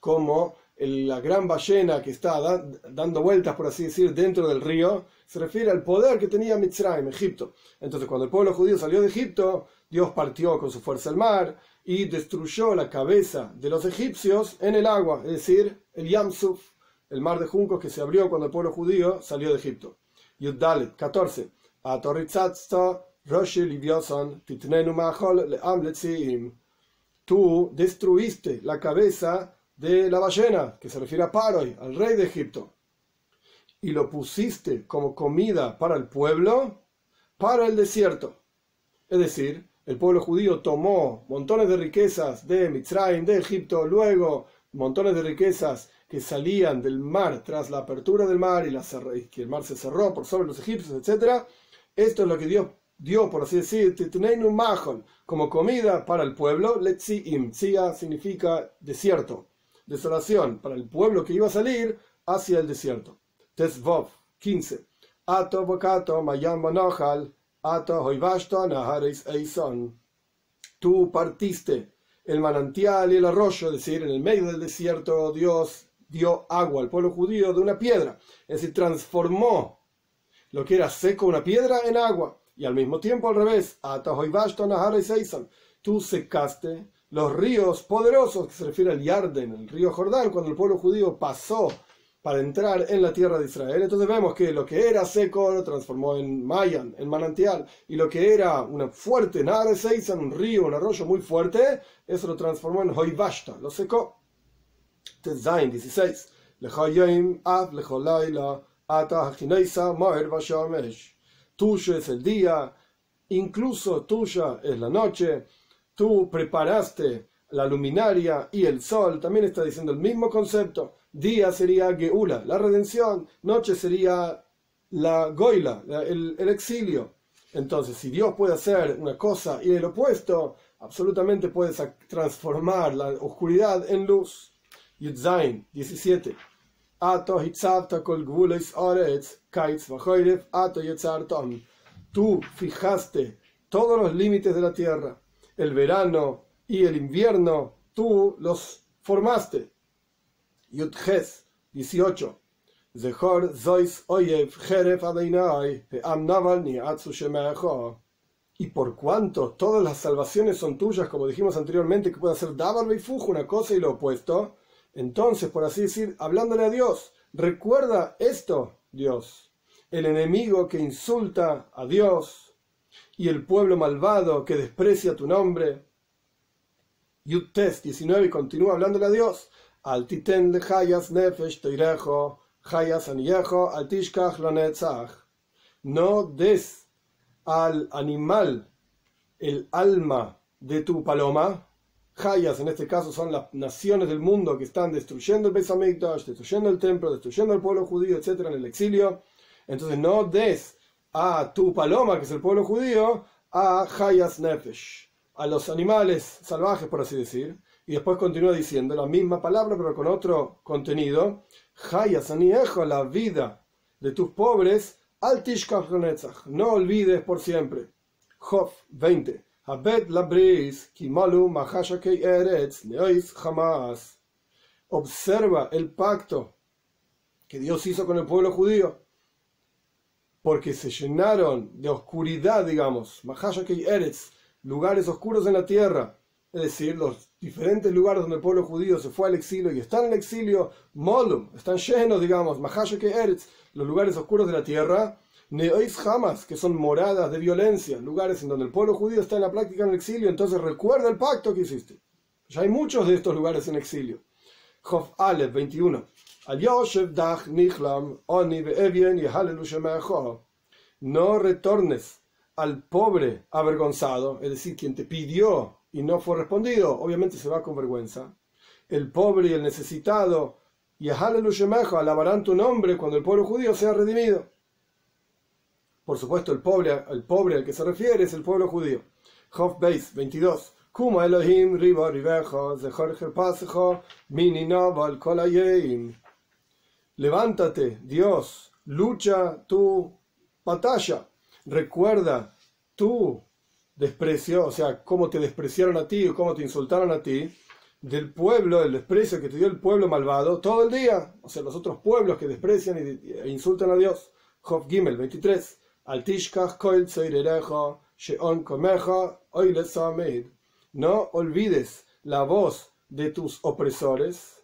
como 0.00 0.56
la 0.76 1.20
gran 1.20 1.48
ballena 1.48 2.00
que 2.02 2.10
está 2.10 2.40
dando 2.90 3.22
vueltas, 3.22 3.56
por 3.56 3.66
así 3.66 3.84
decir, 3.84 4.14
dentro 4.14 4.46
del 4.46 4.60
río, 4.60 5.06
se 5.26 5.40
refiere 5.40 5.70
al 5.70 5.82
poder 5.82 6.18
que 6.18 6.28
tenía 6.28 6.56
Mitzrayim, 6.56 7.08
Egipto. 7.08 7.54
Entonces, 7.80 8.08
cuando 8.08 8.24
el 8.24 8.30
pueblo 8.30 8.54
judío 8.54 8.78
salió 8.78 9.00
de 9.00 9.08
Egipto, 9.08 9.66
Dios 9.90 10.10
partió 10.12 10.58
con 10.58 10.70
su 10.70 10.80
fuerza 10.80 11.10
el 11.10 11.16
mar 11.16 11.58
y 11.84 12.04
destruyó 12.04 12.74
la 12.74 12.88
cabeza 12.88 13.52
de 13.56 13.70
los 13.70 13.84
egipcios 13.84 14.56
en 14.60 14.74
el 14.76 14.86
agua, 14.86 15.22
es 15.24 15.32
decir, 15.32 15.82
el 15.94 16.08
Yamsuf, 16.08 16.77
el 17.10 17.20
mar 17.20 17.38
de 17.38 17.46
juncos 17.46 17.80
que 17.80 17.90
se 17.90 18.00
abrió 18.00 18.28
cuando 18.28 18.46
el 18.46 18.52
pueblo 18.52 18.72
judío 18.72 19.22
salió 19.22 19.50
de 19.50 19.58
Egipto. 19.58 19.98
Yuddalet 20.38 20.96
14. 20.96 21.50
Tú 27.24 27.70
destruiste 27.74 28.60
la 28.62 28.80
cabeza 28.80 29.54
de 29.76 30.10
la 30.10 30.18
ballena, 30.18 30.78
que 30.80 30.88
se 30.88 30.98
refiere 30.98 31.24
a 31.24 31.30
Paroi, 31.30 31.76
al 31.80 31.94
rey 31.94 32.16
de 32.16 32.24
Egipto, 32.24 32.74
y 33.80 33.92
lo 33.92 34.10
pusiste 34.10 34.86
como 34.86 35.14
comida 35.14 35.78
para 35.78 35.96
el 35.96 36.08
pueblo, 36.08 36.82
para 37.36 37.66
el 37.66 37.76
desierto. 37.76 38.34
Es 39.08 39.18
decir, 39.18 39.68
el 39.86 39.96
pueblo 39.96 40.20
judío 40.20 40.60
tomó 40.60 41.24
montones 41.28 41.68
de 41.68 41.76
riquezas 41.76 42.46
de 42.46 42.68
Mitzrayim, 42.68 43.24
de 43.24 43.38
Egipto, 43.38 43.86
luego 43.86 44.46
montones 44.72 45.14
de 45.14 45.22
riquezas 45.22 45.90
que 46.08 46.20
salían 46.20 46.80
del 46.80 46.98
mar 46.98 47.44
tras 47.44 47.68
la 47.68 47.78
apertura 47.78 48.26
del 48.26 48.38
mar 48.38 48.66
y, 48.66 48.70
la 48.70 48.82
que 49.30 49.42
el 49.42 49.48
mar 49.48 49.62
se 49.62 49.76
cerró 49.76 50.14
por 50.14 50.24
sobre 50.24 50.48
los 50.48 50.58
egipcios, 50.58 50.96
etc. 50.96 51.44
Esto 51.94 52.22
es 52.22 52.28
lo 52.28 52.38
que 52.38 52.46
Dios 52.46 52.68
dio, 52.96 53.28
por 53.30 53.42
así 53.42 53.56
decir, 53.56 53.94
como 55.26 55.50
comida 55.50 56.06
para 56.06 56.22
el 56.22 56.34
pueblo. 56.34 56.80
Letziim, 56.80 57.50
Tzia 57.50 57.92
significa 57.92 58.72
desierto, 58.80 59.48
desolación, 59.84 60.60
para 60.60 60.74
el 60.74 60.88
pueblo 60.88 61.24
que 61.24 61.34
iba 61.34 61.46
a 61.46 61.50
salir 61.50 61.98
hacia 62.24 62.60
el 62.60 62.66
desierto. 62.66 63.18
Tesvov, 63.54 64.08
15. 64.38 64.86
Ato 65.26 65.66
bokato 65.66 66.22
mayam 66.22 66.62
manochal, 66.62 67.34
ato 67.62 68.02
hoivashto 68.02 68.66
naharis 68.66 69.26
eison. 69.26 70.00
Tú 70.78 71.10
partiste 71.12 71.92
el 72.24 72.40
manantial 72.40 73.12
y 73.12 73.16
el 73.16 73.26
arroyo, 73.26 73.66
es 73.68 73.72
decir, 73.74 74.02
en 74.02 74.10
el 74.10 74.20
medio 74.20 74.46
del 74.46 74.60
desierto 74.60 75.32
Dios 75.32 75.87
dio 76.08 76.46
agua 76.48 76.82
al 76.82 76.90
pueblo 76.90 77.10
judío 77.10 77.52
de 77.52 77.60
una 77.60 77.78
piedra, 77.78 78.18
es 78.46 78.60
decir, 78.60 78.74
transformó 78.74 79.78
lo 80.50 80.64
que 80.64 80.76
era 80.76 80.88
seco 80.88 81.26
una 81.26 81.44
piedra 81.44 81.80
en 81.84 81.96
agua, 81.96 82.40
y 82.56 82.64
al 82.64 82.74
mismo 82.74 82.98
tiempo 82.98 83.28
al 83.28 83.36
revés, 83.36 83.78
tú 85.82 86.00
secaste 86.00 86.90
los 87.10 87.36
ríos 87.36 87.82
poderosos, 87.82 88.48
que 88.48 88.54
se 88.54 88.64
refiere 88.64 88.92
al 88.92 89.02
Yarden, 89.02 89.52
el 89.52 89.68
río 89.68 89.92
Jordán, 89.92 90.30
cuando 90.30 90.50
el 90.50 90.56
pueblo 90.56 90.78
judío 90.78 91.18
pasó 91.18 91.68
para 92.20 92.40
entrar 92.40 92.84
en 92.88 93.00
la 93.00 93.12
tierra 93.12 93.38
de 93.38 93.46
Israel. 93.46 93.82
Entonces 93.82 94.08
vemos 94.08 94.34
que 94.34 94.52
lo 94.52 94.66
que 94.66 94.88
era 94.88 95.04
seco 95.04 95.50
lo 95.50 95.64
transformó 95.64 96.16
en 96.16 96.44
Mayan, 96.44 96.94
en 96.98 97.08
manantial, 97.08 97.66
y 97.86 97.96
lo 97.96 98.08
que 98.08 98.34
era 98.34 98.60
una 98.62 98.88
fuerte 98.88 99.42
Nahar 99.44 99.68
un 99.68 100.30
río, 100.30 100.66
un 100.66 100.74
arroyo 100.74 101.06
muy 101.06 101.20
fuerte, 101.20 101.80
eso 102.06 102.26
lo 102.26 102.36
transformó 102.36 102.82
en 102.82 102.90
Hoivashta, 102.90 103.56
lo 103.58 103.70
secó. 103.70 104.17
Tezain 105.22 105.70
16. 105.70 106.28
Tuyo 111.56 111.96
es 111.96 112.08
el 112.08 112.22
día, 112.22 112.72
incluso 113.28 114.04
tuya 114.04 114.60
es 114.62 114.78
la 114.78 114.88
noche. 114.88 115.46
Tú 115.94 116.30
preparaste 116.30 117.28
la 117.50 117.66
luminaria 117.66 118.48
y 118.52 118.66
el 118.66 118.80
sol. 118.80 119.20
También 119.20 119.46
está 119.46 119.64
diciendo 119.64 119.92
el 119.92 119.98
mismo 119.98 120.30
concepto. 120.30 120.94
Día 121.12 121.52
sería 121.52 121.94
Geula, 121.96 122.42
la 122.44 122.58
redención. 122.58 123.26
Noche 123.42 123.74
sería 123.74 124.44
la 124.90 125.28
Goila, 125.28 125.82
el, 126.06 126.36
el 126.38 126.48
exilio. 126.48 127.14
Entonces, 127.52 127.96
si 127.96 128.10
Dios 128.10 128.34
puede 128.36 128.54
hacer 128.54 128.96
una 129.00 129.16
cosa 129.16 129.60
y 129.62 129.70
el 129.70 129.84
opuesto, 129.84 130.56
absolutamente 130.80 131.48
puede 131.48 131.72
transformar 132.06 132.94
la 132.94 133.08
oscuridad 133.08 133.90
en 133.90 134.06
luz. 134.06 134.52
Yudzain 135.00 135.64
17. 135.74 136.34
Ato 137.00 137.38
hitzavta 137.38 138.02
kol 138.02 138.24
gvules 138.24 138.72
oretz, 138.74 139.36
kaitz 139.50 139.88
vachoirev, 139.88 140.44
ato 140.52 140.80
yetzartom. 140.80 141.60
Tú 142.12 142.40
fijaste 142.56 143.38
todos 143.68 144.00
los 144.00 144.14
límites 144.14 144.54
de 144.54 144.60
la 144.60 144.72
tierra, 144.72 145.20
el 145.56 145.74
verano 145.74 146.44
y 146.66 146.84
el 146.84 146.96
invierno, 146.96 147.74
tú 147.94 148.36
los 148.40 148.82
formaste. 149.02 149.70
Yudches 150.70 151.44
18. 151.72 152.40
Zechor 152.96 153.54
zois 153.54 154.02
oyev 154.08 154.50
jeref 154.66 155.04
adeinai, 155.04 155.86
am 156.02 156.26
naval 156.26 156.64
ni 156.64 156.78
atsu 156.78 157.12
y 158.60 158.66
por 158.66 158.96
cuanto 158.96 159.52
todas 159.52 159.84
las 159.84 159.98
salvaciones 159.98 160.56
son 160.56 160.76
tuyas, 160.76 161.08
como 161.08 161.28
dijimos 161.28 161.56
anteriormente, 161.56 162.10
que 162.10 162.18
puede 162.18 162.34
hacer 162.34 162.56
Dabar 162.56 162.98
Fujo 162.98 163.26
una 163.26 163.46
cosa 163.46 163.74
y 163.74 163.78
lo 163.78 163.92
opuesto, 163.92 164.56
entonces, 164.94 165.50
por 165.50 165.64
así 165.64 165.82
decir, 165.82 166.16
hablándole 166.18 166.64
a 166.64 166.70
Dios, 166.70 167.12
recuerda 167.32 168.16
esto, 168.18 168.80
Dios, 168.90 169.52
el 169.90 170.06
enemigo 170.06 170.68
que 170.68 170.78
insulta 170.78 171.70
a 171.72 171.86
Dios 171.86 172.54
y 173.16 173.28
el 173.28 173.44
pueblo 173.44 173.76
malvado 173.76 174.44
que 174.44 174.56
desprecia 174.56 175.16
tu 175.16 175.26
nombre. 175.26 175.86
Yutes 177.24 177.82
19 177.82 178.30
continúa 178.30 178.72
hablándole 178.72 179.06
a 179.06 179.10
Dios. 179.10 179.50
Altiten 179.82 180.52
de 180.52 180.60
Hayas 180.60 181.10
Nefesh 181.10 181.60
Teirejo, 181.60 182.40
Hayas 182.64 183.08
Aniejo, 183.08 183.70
Altishkach. 183.70 184.38
No 185.82 186.24
des 186.24 186.88
al 187.44 187.88
animal 187.92 188.68
el 189.38 189.68
alma 189.72 190.40
de 190.60 190.82
tu 190.82 191.04
paloma, 191.04 191.67
Hayas, 192.18 192.60
en 192.60 192.68
este 192.68 192.86
caso, 192.86 193.12
son 193.12 193.30
las 193.30 193.52
naciones 193.52 194.08
del 194.08 194.20
mundo 194.20 194.58
que 194.58 194.64
están 194.64 194.92
destruyendo 194.92 195.48
el 195.48 195.54
Beis 195.54 195.68
destruyendo 195.68 196.68
el 196.68 196.78
templo, 196.78 197.12
destruyendo 197.12 197.54
el 197.54 197.60
pueblo 197.60 197.86
judío, 197.86 198.16
etc., 198.16 198.40
en 198.40 198.54
el 198.54 198.64
exilio. 198.64 199.22
Entonces, 199.66 199.98
no 199.98 200.24
des 200.24 200.76
a 201.12 201.52
tu 201.54 201.72
paloma, 201.72 202.18
que 202.18 202.24
es 202.24 202.30
el 202.30 202.40
pueblo 202.40 202.64
judío, 202.64 203.24
a 203.52 203.86
Hayas 203.98 204.40
Nefesh, 204.40 205.10
a 205.34 205.46
los 205.46 205.68
animales 205.68 206.40
salvajes, 206.42 206.88
por 206.88 207.00
así 207.00 207.16
decir. 207.16 207.58
Y 207.86 207.92
después 207.92 208.18
continúa 208.18 208.52
diciendo 208.52 208.94
la 208.94 209.06
misma 209.06 209.40
palabra, 209.40 209.76
pero 209.76 209.94
con 209.94 210.06
otro 210.06 210.60
contenido. 210.62 211.44
Hayas 211.92 212.30
aniejo, 212.30 212.84
la 212.84 213.04
vida 213.04 213.64
de 214.00 214.12
tus 214.12 214.30
pobres, 214.30 214.98
al 215.20 215.42
no 216.46 216.72
olvides 216.72 217.22
por 217.22 217.40
siempre. 217.40 217.90
Job 218.38 218.70
20. 218.90 219.47
Observa 224.88 225.68
el 225.70 225.90
pacto 225.90 226.54
que 227.46 227.58
Dios 227.58 227.86
hizo 227.86 228.06
con 228.06 228.16
el 228.16 228.24
pueblo 228.24 228.50
judío, 228.50 229.02
porque 230.40 230.72
se 230.72 230.88
llenaron 230.88 231.82
de 231.82 231.90
oscuridad, 231.90 232.64
digamos, 232.64 233.20
Eretz, 233.86 234.30
lugares 234.62 235.06
oscuros 235.06 235.46
en 235.46 235.52
la 235.52 235.66
tierra, 235.66 236.18
es 236.50 236.62
decir, 236.62 236.96
los 236.96 237.30
diferentes 237.38 237.92
lugares 237.92 238.22
donde 238.22 238.36
el 238.36 238.42
pueblo 238.42 238.64
judío 238.64 238.98
se 238.98 239.10
fue 239.10 239.28
al 239.28 239.34
exilio 239.34 239.70
y 239.70 239.80
están 239.80 240.06
en 240.06 240.12
el 240.12 240.18
exilio, 240.18 240.70
Molum, 240.94 241.50
están 241.54 241.76
llenos, 241.76 242.22
digamos, 242.22 242.58
Eretz, 242.58 243.46
los 243.74 243.86
lugares 243.86 244.16
oscuros 244.16 244.46
de 244.46 244.52
la 244.54 244.64
tierra, 244.64 245.18
Neois 245.50 246.06
Hamas, 246.06 246.44
que 246.44 246.58
son 246.58 246.76
moradas 246.76 247.32
de 247.32 247.38
violencia, 247.38 247.96
lugares 247.98 248.42
en 248.42 248.50
donde 248.50 248.66
el 248.66 248.70
pueblo 248.70 248.94
judío 248.94 249.22
está 249.22 249.36
en 249.36 249.42
la 249.42 249.50
práctica 249.50 249.84
en 249.84 249.88
el 249.90 249.94
exilio, 249.94 250.28
entonces 250.28 250.60
recuerda 250.60 251.08
el 251.08 251.16
pacto 251.16 251.54
que 251.54 251.62
hiciste. 251.62 251.98
Ya 252.48 252.60
hay 252.60 252.68
muchos 252.68 253.08
de 253.08 253.14
estos 253.14 253.34
lugares 253.34 253.66
en 253.66 253.76
exilio. 253.76 254.20
Jof 254.82 255.10
Aleph 255.16 255.52
21. 255.52 256.04
No 261.00 261.38
retornes 261.38 262.20
al 262.56 262.82
pobre 262.82 263.44
avergonzado, 263.50 264.40
es 264.42 264.50
decir, 264.50 264.76
quien 264.76 264.94
te 264.94 265.04
pidió 265.04 265.78
y 265.92 266.02
no 266.02 266.20
fue 266.20 266.36
respondido, 266.36 266.98
obviamente 267.00 267.38
se 267.38 267.48
va 267.48 267.62
con 267.62 267.74
vergüenza. 267.74 268.34
El 268.88 269.10
pobre 269.10 269.48
y 269.48 269.52
el 269.54 269.62
necesitado, 269.62 270.58
y 270.98 271.08
alabarán 271.08 272.44
tu 272.44 272.54
nombre 272.54 272.98
cuando 272.98 273.16
el 273.16 273.22
pueblo 273.22 273.44
judío 273.44 273.74
sea 273.74 273.94
redimido. 273.94 274.57
Por 276.08 276.16
supuesto, 276.16 276.52
el 276.52 276.62
pobre, 276.62 277.04
el 277.10 277.22
pobre 277.22 277.56
al 277.56 277.64
que 277.66 277.74
se 277.74 277.84
refiere 277.84 278.24
es 278.24 278.32
el 278.32 278.40
pueblo 278.40 278.66
judío. 278.66 279.02
Job 279.50 279.78
Beis 279.78 280.14
22. 280.14 280.72
Kuma 280.90 281.26
Elohim 281.26 281.76
riba 281.76 282.10
Levántate, 287.16 287.98
Dios, 288.04 288.72
lucha 288.86 289.66
tu 289.66 290.18
batalla. 290.64 291.28
Recuerda 291.66 292.56
tu 292.94 293.44
desprecio, 293.94 294.64
o 294.64 294.72
sea, 294.72 295.04
cómo 295.04 295.28
te 295.28 295.38
despreciaron 295.38 295.98
a 295.98 296.08
ti 296.08 296.26
o 296.26 296.34
cómo 296.34 296.54
te 296.54 296.62
insultaron 296.62 297.10
a 297.10 297.22
ti, 297.22 297.54
del 298.00 298.32
pueblo, 298.32 298.82
el 298.82 298.92
desprecio 298.92 299.42
que 299.42 299.50
te 299.50 299.58
dio 299.58 299.66
el 299.66 299.78
pueblo 299.78 300.08
malvado 300.08 300.58
todo 300.58 300.84
el 300.84 300.90
día, 300.90 301.34
o 301.42 301.50
sea, 301.50 301.60
los 301.60 301.74
otros 301.74 301.98
pueblos 301.98 302.38
que 302.38 302.48
desprecian 302.48 302.96
e 302.96 303.46
insultan 303.50 303.90
a 303.90 303.96
Dios. 303.96 304.32
Job 304.62 304.88
Gimel 304.88 305.18
23. 305.18 305.77
No 310.94 311.28
olvides 311.34 312.06
la 312.22 312.44
voz 312.44 312.94
de 313.10 313.30
tus 313.30 313.58
opresores, 313.60 314.62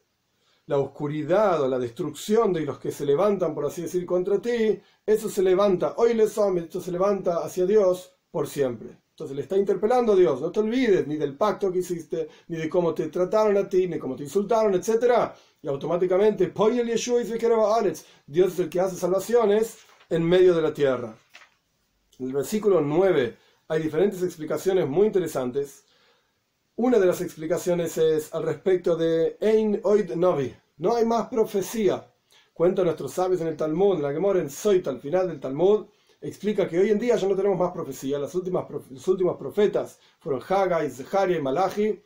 la 0.65 0.79
oscuridad 0.79 1.61
o 1.61 1.69
la 1.69 1.79
destrucción 1.79 2.51
de 2.55 2.63
los 2.63 2.79
que 2.79 2.91
se 2.91 3.05
levantan, 3.05 3.55
por 3.55 3.67
así 3.67 3.83
decir, 3.83 4.07
contra 4.07 4.41
ti, 4.41 4.81
eso 5.05 5.29
se 5.29 5.43
levanta, 5.43 5.93
hoy 5.99 6.15
les 6.15 6.35
esto 6.39 6.81
se 6.81 6.91
levanta 6.91 7.45
hacia 7.45 7.67
Dios 7.67 8.15
por 8.31 8.49
siempre. 8.49 8.99
Entonces 9.11 9.37
le 9.37 9.43
está 9.43 9.59
interpelando 9.59 10.15
a 10.15 10.17
Dios, 10.17 10.41
no 10.41 10.51
te 10.51 10.61
olvides 10.61 11.07
ni 11.07 11.17
del 11.17 11.37
pacto 11.37 11.71
que 11.71 11.81
hiciste, 11.81 12.27
ni 12.49 12.57
de 12.57 12.71
cómo 12.71 12.95
te 12.95 13.09
trataron 13.09 13.59
a 13.59 13.69
ti, 13.69 13.87
ni 13.87 13.99
cómo 13.99 14.17
te 14.17 14.23
insultaron, 14.23 14.75
etc. 14.75 15.31
Y 15.61 15.69
automáticamente, 15.69 16.51
Dios 18.27 18.53
es 18.55 18.59
el 18.59 18.71
que 18.71 18.81
hace 18.81 18.97
salvaciones 18.97 19.77
en 20.09 20.23
medio 20.23 20.55
de 20.55 20.63
la 20.63 20.73
tierra. 20.73 21.19
En 22.19 22.27
el 22.27 22.33
versículo 22.33 22.81
9 22.81 23.37
hay 23.69 23.83
diferentes 23.83 24.23
explicaciones 24.23 24.87
muy 24.87 25.07
interesantes. 25.07 25.85
Una 26.77 26.99
de 26.99 27.07
las 27.07 27.21
explicaciones 27.21 27.99
es 27.99 28.33
al 28.33 28.45
respecto 28.45 28.95
de 28.95 29.37
Ein 29.41 29.81
Oid 29.83 30.13
Novi. 30.15 30.55
No 30.77 30.95
hay 30.95 31.05
más 31.05 31.29
profecía. 31.29 32.09
Cuentan 32.53 32.85
nuestros 32.85 33.13
sabios 33.13 33.41
en 33.41 33.49
el 33.49 33.57
Talmud, 33.57 33.97
en 33.97 34.03
la 34.03 34.13
Gemora 34.13 34.39
en 34.39 34.49
Soit, 34.49 34.87
al 34.87 35.01
final 35.01 35.27
del 35.27 35.41
Talmud, 35.41 35.87
explica 36.21 36.69
que 36.69 36.79
hoy 36.79 36.91
en 36.91 37.01
día 37.01 37.17
ya 37.17 37.27
no 37.27 37.35
tenemos 37.35 37.59
más 37.59 37.73
profecía. 37.73 38.19
Las 38.19 38.35
últimas, 38.37 38.67
los 38.71 39.09
últimos 39.09 39.37
profetas 39.37 39.99
fueron 40.21 40.41
Haggai, 40.49 40.91
Zeharia 40.91 41.39
y 41.39 41.43
Malachi 41.43 42.01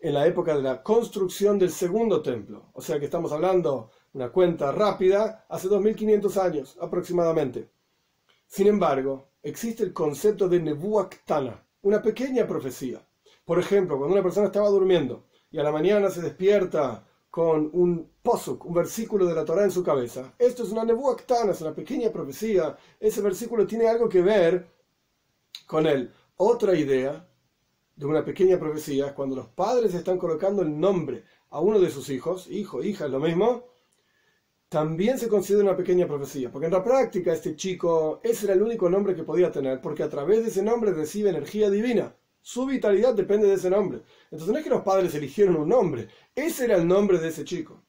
en 0.00 0.14
la 0.14 0.26
época 0.26 0.56
de 0.56 0.62
la 0.62 0.82
construcción 0.82 1.58
del 1.58 1.70
segundo 1.70 2.22
templo. 2.22 2.70
O 2.72 2.80
sea 2.80 2.98
que 2.98 3.04
estamos 3.04 3.32
hablando, 3.32 3.90
una 4.14 4.30
cuenta 4.32 4.72
rápida, 4.72 5.44
hace 5.48 5.68
2500 5.68 6.36
años 6.38 6.78
aproximadamente. 6.80 7.70
Sin 8.46 8.66
embargo, 8.66 9.31
existe 9.42 9.82
el 9.82 9.92
concepto 9.92 10.48
de 10.48 10.60
Nebuaktana, 10.60 11.64
una 11.82 12.00
pequeña 12.00 12.46
profecía. 12.46 13.06
Por 13.44 13.58
ejemplo, 13.58 13.98
cuando 13.98 14.14
una 14.14 14.22
persona 14.22 14.46
estaba 14.46 14.68
durmiendo 14.68 15.26
y 15.50 15.58
a 15.58 15.62
la 15.62 15.72
mañana 15.72 16.10
se 16.10 16.22
despierta 16.22 17.06
con 17.28 17.70
un 17.72 18.12
posuk, 18.22 18.64
un 18.66 18.74
versículo 18.74 19.26
de 19.26 19.34
la 19.34 19.44
Torah 19.44 19.64
en 19.64 19.70
su 19.70 19.82
cabeza. 19.82 20.34
Esto 20.38 20.62
es 20.62 20.70
una 20.70 20.84
nebuactana, 20.84 21.52
es 21.52 21.60
una 21.62 21.74
pequeña 21.74 22.10
profecía. 22.10 22.76
Ese 23.00 23.22
versículo 23.22 23.66
tiene 23.66 23.88
algo 23.88 24.08
que 24.08 24.20
ver 24.20 24.68
con 25.66 25.86
él. 25.86 26.12
Otra 26.36 26.74
idea 26.76 27.26
de 27.96 28.06
una 28.06 28.24
pequeña 28.24 28.58
profecía 28.58 29.06
es 29.06 29.12
cuando 29.12 29.36
los 29.36 29.48
padres 29.48 29.94
están 29.94 30.18
colocando 30.18 30.62
el 30.62 30.78
nombre 30.78 31.24
a 31.50 31.60
uno 31.60 31.78
de 31.78 31.90
sus 31.90 32.10
hijos, 32.10 32.48
hijo, 32.50 32.82
hija, 32.82 33.06
es 33.06 33.10
lo 33.10 33.20
mismo, 33.20 33.64
también 34.72 35.18
se 35.18 35.28
considera 35.28 35.64
una 35.64 35.76
pequeña 35.76 36.06
profecía, 36.06 36.50
porque 36.50 36.64
en 36.64 36.72
la 36.72 36.82
práctica 36.82 37.30
este 37.30 37.54
chico, 37.54 38.20
ese 38.22 38.46
era 38.46 38.54
el 38.54 38.62
único 38.62 38.88
nombre 38.88 39.14
que 39.14 39.22
podía 39.22 39.52
tener, 39.52 39.82
porque 39.82 40.02
a 40.02 40.08
través 40.08 40.42
de 40.42 40.48
ese 40.48 40.62
nombre 40.62 40.94
recibe 40.94 41.28
energía 41.28 41.68
divina. 41.68 42.16
Su 42.40 42.64
vitalidad 42.64 43.12
depende 43.12 43.46
de 43.46 43.54
ese 43.54 43.68
nombre. 43.68 44.00
Entonces 44.30 44.48
no 44.48 44.56
es 44.56 44.64
que 44.64 44.70
los 44.70 44.80
padres 44.80 45.14
eligieron 45.14 45.56
un 45.56 45.68
nombre, 45.68 46.08
ese 46.34 46.64
era 46.64 46.76
el 46.76 46.88
nombre 46.88 47.18
de 47.18 47.28
ese 47.28 47.44
chico. 47.44 47.82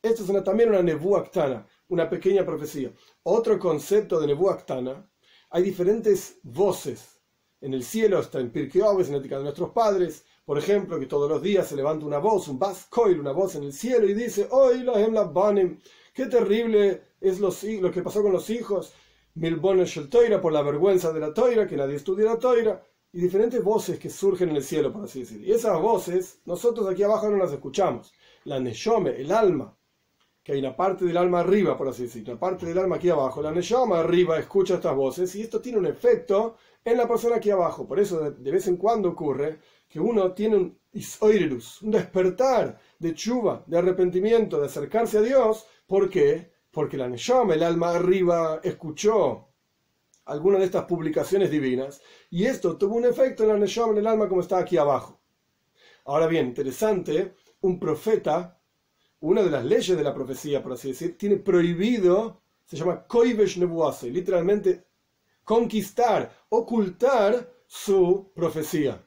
Esto 0.00 0.22
es 0.22 0.44
también 0.44 0.68
una 0.68 0.82
nebuactana, 0.82 1.66
una 1.88 2.08
pequeña 2.08 2.46
profecía. 2.46 2.92
Otro 3.24 3.58
concepto 3.58 4.20
de 4.20 4.28
nebuactana, 4.28 5.10
hay 5.50 5.64
diferentes 5.64 6.38
voces. 6.44 7.20
En 7.60 7.74
el 7.74 7.82
cielo 7.82 8.20
está 8.20 8.38
en 8.38 8.52
Pirkei 8.52 8.82
en 8.82 9.12
la 9.12 9.18
ética 9.18 9.38
de 9.38 9.42
nuestros 9.42 9.70
padres, 9.70 10.24
por 10.44 10.58
ejemplo, 10.58 11.00
que 11.00 11.06
todos 11.06 11.28
los 11.28 11.42
días 11.42 11.66
se 11.66 11.74
levanta 11.74 12.04
una 12.04 12.18
voz, 12.18 12.48
un 12.48 12.58
bas 12.58 12.86
coil, 12.90 13.18
una 13.18 13.32
voz 13.32 13.54
en 13.54 13.64
el 13.64 13.72
cielo 13.72 14.06
y 14.06 14.12
dice, 14.12 14.46
hoy 14.50 14.82
la 14.82 15.24
banim, 15.24 15.80
qué 16.14 16.26
terrible 16.26 17.02
es 17.20 17.40
lo 17.40 17.50
que 17.90 18.02
pasó 18.02 18.22
con 18.22 18.32
los 18.32 18.48
hijos, 18.48 18.94
milbones 19.34 19.96
el 19.96 20.08
toira 20.08 20.40
por 20.40 20.52
la 20.52 20.62
vergüenza 20.62 21.12
de 21.12 21.20
la 21.20 21.34
toira, 21.34 21.66
que 21.66 21.76
nadie 21.76 21.96
estudia 21.96 22.24
la 22.24 22.38
toira 22.38 22.82
y 23.12 23.20
diferentes 23.20 23.62
voces 23.62 23.98
que 23.98 24.10
surgen 24.10 24.50
en 24.50 24.56
el 24.56 24.64
cielo, 24.64 24.92
por 24.92 25.04
así 25.04 25.20
decir. 25.20 25.40
Y 25.42 25.52
esas 25.52 25.80
voces, 25.80 26.40
nosotros 26.46 26.88
aquí 26.88 27.02
abajo 27.02 27.28
no 27.28 27.36
las 27.36 27.52
escuchamos. 27.52 28.12
La 28.44 28.58
Neshome, 28.58 29.10
el 29.20 29.30
alma, 29.30 29.76
que 30.42 30.52
hay 30.52 30.58
una 30.58 30.76
parte 30.76 31.04
del 31.04 31.16
alma 31.16 31.40
arriba, 31.40 31.76
por 31.76 31.88
así 31.88 32.02
decir, 32.02 32.24
una 32.28 32.38
parte 32.38 32.66
del 32.66 32.78
alma 32.78 32.96
aquí 32.96 33.08
abajo. 33.08 33.40
La 33.40 33.52
Neshome 33.52 33.96
arriba 33.96 34.38
escucha 34.38 34.74
estas 34.74 34.94
voces 34.94 35.34
y 35.34 35.42
esto 35.42 35.60
tiene 35.60 35.78
un 35.78 35.86
efecto 35.86 36.56
en 36.84 36.98
la 36.98 37.08
persona 37.08 37.36
aquí 37.36 37.50
abajo. 37.50 37.86
Por 37.86 37.98
eso 37.98 38.30
de, 38.30 38.50
vez 38.50 38.66
en 38.68 38.76
cuando 38.76 39.10
ocurre 39.10 39.60
que 39.88 40.00
uno 40.00 40.32
tiene 40.32 40.56
un 40.56 40.78
isoirus, 40.92 41.82
un 41.82 41.92
despertar 41.92 42.78
de 42.98 43.14
chuva, 43.14 43.64
de 43.66 43.78
arrepentimiento, 43.78 44.60
de 44.60 44.66
acercarse 44.66 45.18
a 45.18 45.22
Dios. 45.22 45.66
¿Por 45.86 46.08
qué? 46.10 46.52
Porque 46.70 46.96
la 46.96 47.08
Neshome, 47.08 47.54
el 47.54 47.62
alma 47.62 47.90
arriba, 47.90 48.60
escuchó 48.62 49.48
alguna 50.26 50.58
de 50.58 50.64
estas 50.64 50.84
publicaciones 50.84 51.50
divinas, 51.50 52.00
y 52.30 52.46
esto 52.46 52.76
tuvo 52.76 52.96
un 52.96 53.04
efecto 53.04 53.42
en 53.42 53.50
la 53.50 53.58
Neshama, 53.58 53.92
en 53.92 53.98
el 53.98 54.06
alma, 54.06 54.28
como 54.28 54.40
está 54.40 54.58
aquí 54.58 54.76
abajo. 54.76 55.20
Ahora 56.06 56.26
bien, 56.26 56.46
interesante, 56.46 57.34
un 57.60 57.78
profeta, 57.78 58.58
una 59.20 59.42
de 59.42 59.50
las 59.50 59.64
leyes 59.64 59.96
de 59.96 60.02
la 60.02 60.14
profecía, 60.14 60.62
por 60.62 60.72
así 60.72 60.88
decir, 60.88 61.16
tiene 61.16 61.36
prohibido, 61.36 62.42
se 62.64 62.76
llama 62.76 63.06
Koivesh 63.06 63.58
Nebuase, 63.58 64.10
literalmente 64.10 64.84
conquistar, 65.44 66.46
ocultar 66.48 67.52
su 67.66 68.30
profecía. 68.34 69.06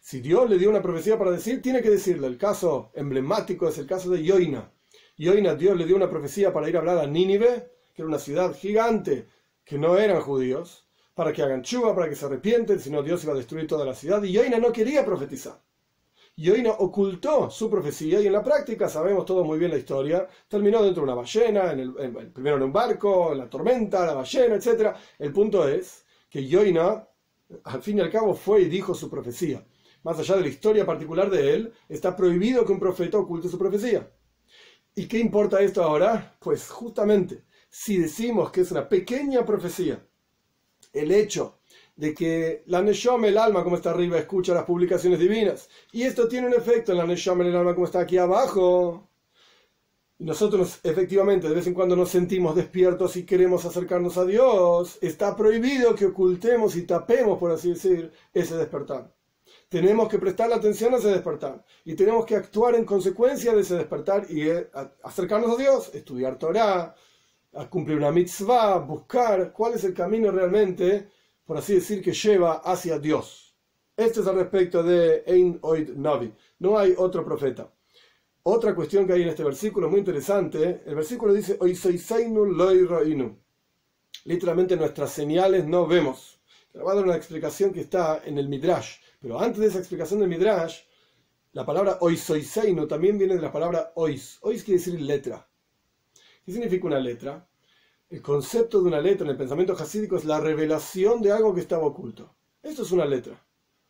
Si 0.00 0.20
Dios 0.20 0.48
le 0.50 0.58
dio 0.58 0.68
una 0.68 0.82
profecía 0.82 1.18
para 1.18 1.30
decir, 1.30 1.62
tiene 1.62 1.80
que 1.80 1.90
decirle. 1.90 2.26
El 2.26 2.36
caso 2.36 2.90
emblemático 2.94 3.68
es 3.68 3.78
el 3.78 3.86
caso 3.86 4.10
de 4.10 4.22
Yoina. 4.22 4.72
Yoina, 5.22 5.54
Dios 5.54 5.76
le 5.76 5.86
dio 5.86 5.94
una 5.94 6.10
profecía 6.10 6.52
para 6.52 6.68
ir 6.68 6.74
a 6.74 6.80
hablar 6.80 6.98
a 6.98 7.06
Nínive, 7.06 7.70
que 7.94 8.02
era 8.02 8.08
una 8.08 8.18
ciudad 8.18 8.52
gigante 8.56 9.28
que 9.64 9.78
no 9.78 9.96
eran 9.96 10.20
judíos, 10.20 10.88
para 11.14 11.32
que 11.32 11.42
hagan 11.42 11.62
chuva, 11.62 11.94
para 11.94 12.08
que 12.08 12.16
se 12.16 12.26
arrepienten, 12.26 12.80
si 12.80 12.90
no 12.90 13.04
Dios 13.04 13.22
iba 13.22 13.32
a 13.32 13.36
destruir 13.36 13.68
toda 13.68 13.84
la 13.84 13.94
ciudad. 13.94 14.20
Y 14.24 14.32
Yoina 14.32 14.58
no 14.58 14.72
quería 14.72 15.04
profetizar. 15.04 15.62
Yoina 16.36 16.72
ocultó 16.72 17.50
su 17.50 17.70
profecía 17.70 18.20
y 18.20 18.26
en 18.26 18.32
la 18.32 18.42
práctica, 18.42 18.88
sabemos 18.88 19.24
todos 19.24 19.46
muy 19.46 19.60
bien 19.60 19.70
la 19.70 19.76
historia, 19.76 20.26
terminó 20.48 20.82
dentro 20.82 21.02
de 21.02 21.12
una 21.12 21.14
ballena, 21.14 21.70
en 21.70 21.78
el, 21.78 21.92
primero 22.32 22.56
en 22.56 22.64
un 22.64 22.72
barco, 22.72 23.30
en 23.30 23.38
la 23.38 23.48
tormenta, 23.48 24.04
la 24.04 24.14
ballena, 24.14 24.56
etc. 24.56 24.96
El 25.20 25.32
punto 25.32 25.68
es 25.68 26.04
que 26.28 26.44
Yoina, 26.48 27.06
al 27.62 27.80
fin 27.80 27.98
y 27.98 28.00
al 28.00 28.10
cabo, 28.10 28.34
fue 28.34 28.62
y 28.62 28.64
dijo 28.64 28.92
su 28.92 29.08
profecía. 29.08 29.64
Más 30.02 30.18
allá 30.18 30.34
de 30.34 30.42
la 30.42 30.48
historia 30.48 30.84
particular 30.84 31.30
de 31.30 31.54
él, 31.54 31.72
está 31.88 32.16
prohibido 32.16 32.66
que 32.66 32.72
un 32.72 32.80
profeta 32.80 33.18
oculte 33.18 33.48
su 33.48 33.56
profecía. 33.56 34.10
¿Y 34.94 35.06
qué 35.06 35.18
importa 35.18 35.60
esto 35.60 35.82
ahora? 35.82 36.36
Pues 36.38 36.68
justamente 36.68 37.44
si 37.70 37.96
decimos 37.96 38.50
que 38.50 38.60
es 38.60 38.70
una 38.70 38.88
pequeña 38.88 39.44
profecía, 39.46 40.06
el 40.92 41.10
hecho 41.10 41.60
de 41.96 42.14
que 42.14 42.62
la 42.66 42.82
Neshama, 42.82 43.28
el 43.28 43.38
alma, 43.38 43.64
como 43.64 43.76
está 43.76 43.90
arriba, 43.90 44.18
escucha 44.18 44.52
las 44.52 44.64
publicaciones 44.64 45.18
divinas, 45.18 45.70
y 45.92 46.02
esto 46.02 46.28
tiene 46.28 46.48
un 46.48 46.54
efecto 46.54 46.92
en 46.92 46.98
la 46.98 47.06
Neshama, 47.06 47.44
el 47.44 47.56
alma, 47.56 47.74
como 47.74 47.86
está 47.86 48.00
aquí 48.00 48.18
abajo, 48.18 49.08
nosotros 50.18 50.80
efectivamente 50.82 51.48
de 51.48 51.54
vez 51.54 51.66
en 51.66 51.74
cuando 51.74 51.96
nos 51.96 52.10
sentimos 52.10 52.54
despiertos 52.54 53.16
y 53.16 53.24
queremos 53.24 53.64
acercarnos 53.64 54.18
a 54.18 54.26
Dios, 54.26 54.98
está 55.00 55.34
prohibido 55.34 55.94
que 55.94 56.06
ocultemos 56.06 56.76
y 56.76 56.82
tapemos, 56.82 57.38
por 57.38 57.50
así 57.52 57.70
decir, 57.70 58.12
ese 58.34 58.56
despertar. 58.56 59.12
Tenemos 59.72 60.06
que 60.06 60.18
prestar 60.18 60.52
atención 60.52 60.92
a 60.92 60.98
ese 60.98 61.08
despertar 61.08 61.64
y 61.86 61.94
tenemos 61.94 62.26
que 62.26 62.36
actuar 62.36 62.74
en 62.74 62.84
consecuencia 62.84 63.54
de 63.54 63.62
ese 63.62 63.76
despertar 63.76 64.26
y 64.28 64.46
eh, 64.46 64.68
acercarnos 65.02 65.52
a 65.52 65.56
Dios, 65.56 65.94
estudiar 65.94 66.38
Torah, 66.38 66.94
cumplir 67.70 67.96
una 67.96 68.12
mitzvah, 68.12 68.76
buscar 68.80 69.50
cuál 69.50 69.72
es 69.72 69.84
el 69.84 69.94
camino 69.94 70.30
realmente, 70.30 71.08
por 71.46 71.56
así 71.56 71.76
decir, 71.76 72.02
que 72.02 72.12
lleva 72.12 72.56
hacia 72.56 72.98
Dios. 72.98 73.56
Esto 73.96 74.20
es 74.20 74.26
al 74.26 74.36
respecto 74.36 74.82
de 74.82 75.24
Ein 75.26 75.58
Oid 75.62 75.96
Navi. 75.96 76.30
No 76.58 76.76
hay 76.76 76.94
otro 76.94 77.24
profeta. 77.24 77.72
Otra 78.42 78.74
cuestión 78.74 79.06
que 79.06 79.14
hay 79.14 79.22
en 79.22 79.30
este 79.30 79.42
versículo 79.42 79.88
muy 79.88 80.00
interesante, 80.00 80.82
el 80.84 80.96
versículo 80.96 81.32
dice, 81.32 81.58
Literalmente 84.24 84.76
nuestras 84.76 85.12
señales 85.12 85.66
no 85.66 85.86
vemos. 85.86 86.42
Voy 86.74 86.92
a 86.92 86.94
dar 86.94 87.04
una 87.04 87.16
explicación 87.16 87.72
que 87.72 87.80
está 87.80 88.20
en 88.22 88.36
el 88.36 88.50
Midrash. 88.50 88.96
Pero 89.22 89.38
antes 89.38 89.60
de 89.60 89.68
esa 89.68 89.78
explicación 89.78 90.18
del 90.18 90.28
Midrash, 90.28 90.80
la 91.52 91.64
palabra 91.64 91.98
oisoiseinu 92.00 92.88
también 92.88 93.16
viene 93.16 93.36
de 93.36 93.40
la 93.40 93.52
palabra 93.52 93.92
ois. 93.94 94.38
Ois 94.42 94.64
quiere 94.64 94.78
decir 94.78 95.00
letra. 95.00 95.48
¿Qué 96.44 96.50
significa 96.50 96.88
una 96.88 96.98
letra? 96.98 97.48
El 98.10 98.20
concepto 98.20 98.82
de 98.82 98.88
una 98.88 99.00
letra 99.00 99.24
en 99.24 99.30
el 99.30 99.36
pensamiento 99.36 99.76
jasídico 99.76 100.16
es 100.16 100.24
la 100.24 100.40
revelación 100.40 101.22
de 101.22 101.30
algo 101.30 101.54
que 101.54 101.60
estaba 101.60 101.86
oculto. 101.86 102.34
Esto 102.62 102.82
es 102.82 102.90
una 102.90 103.04
letra. 103.04 103.40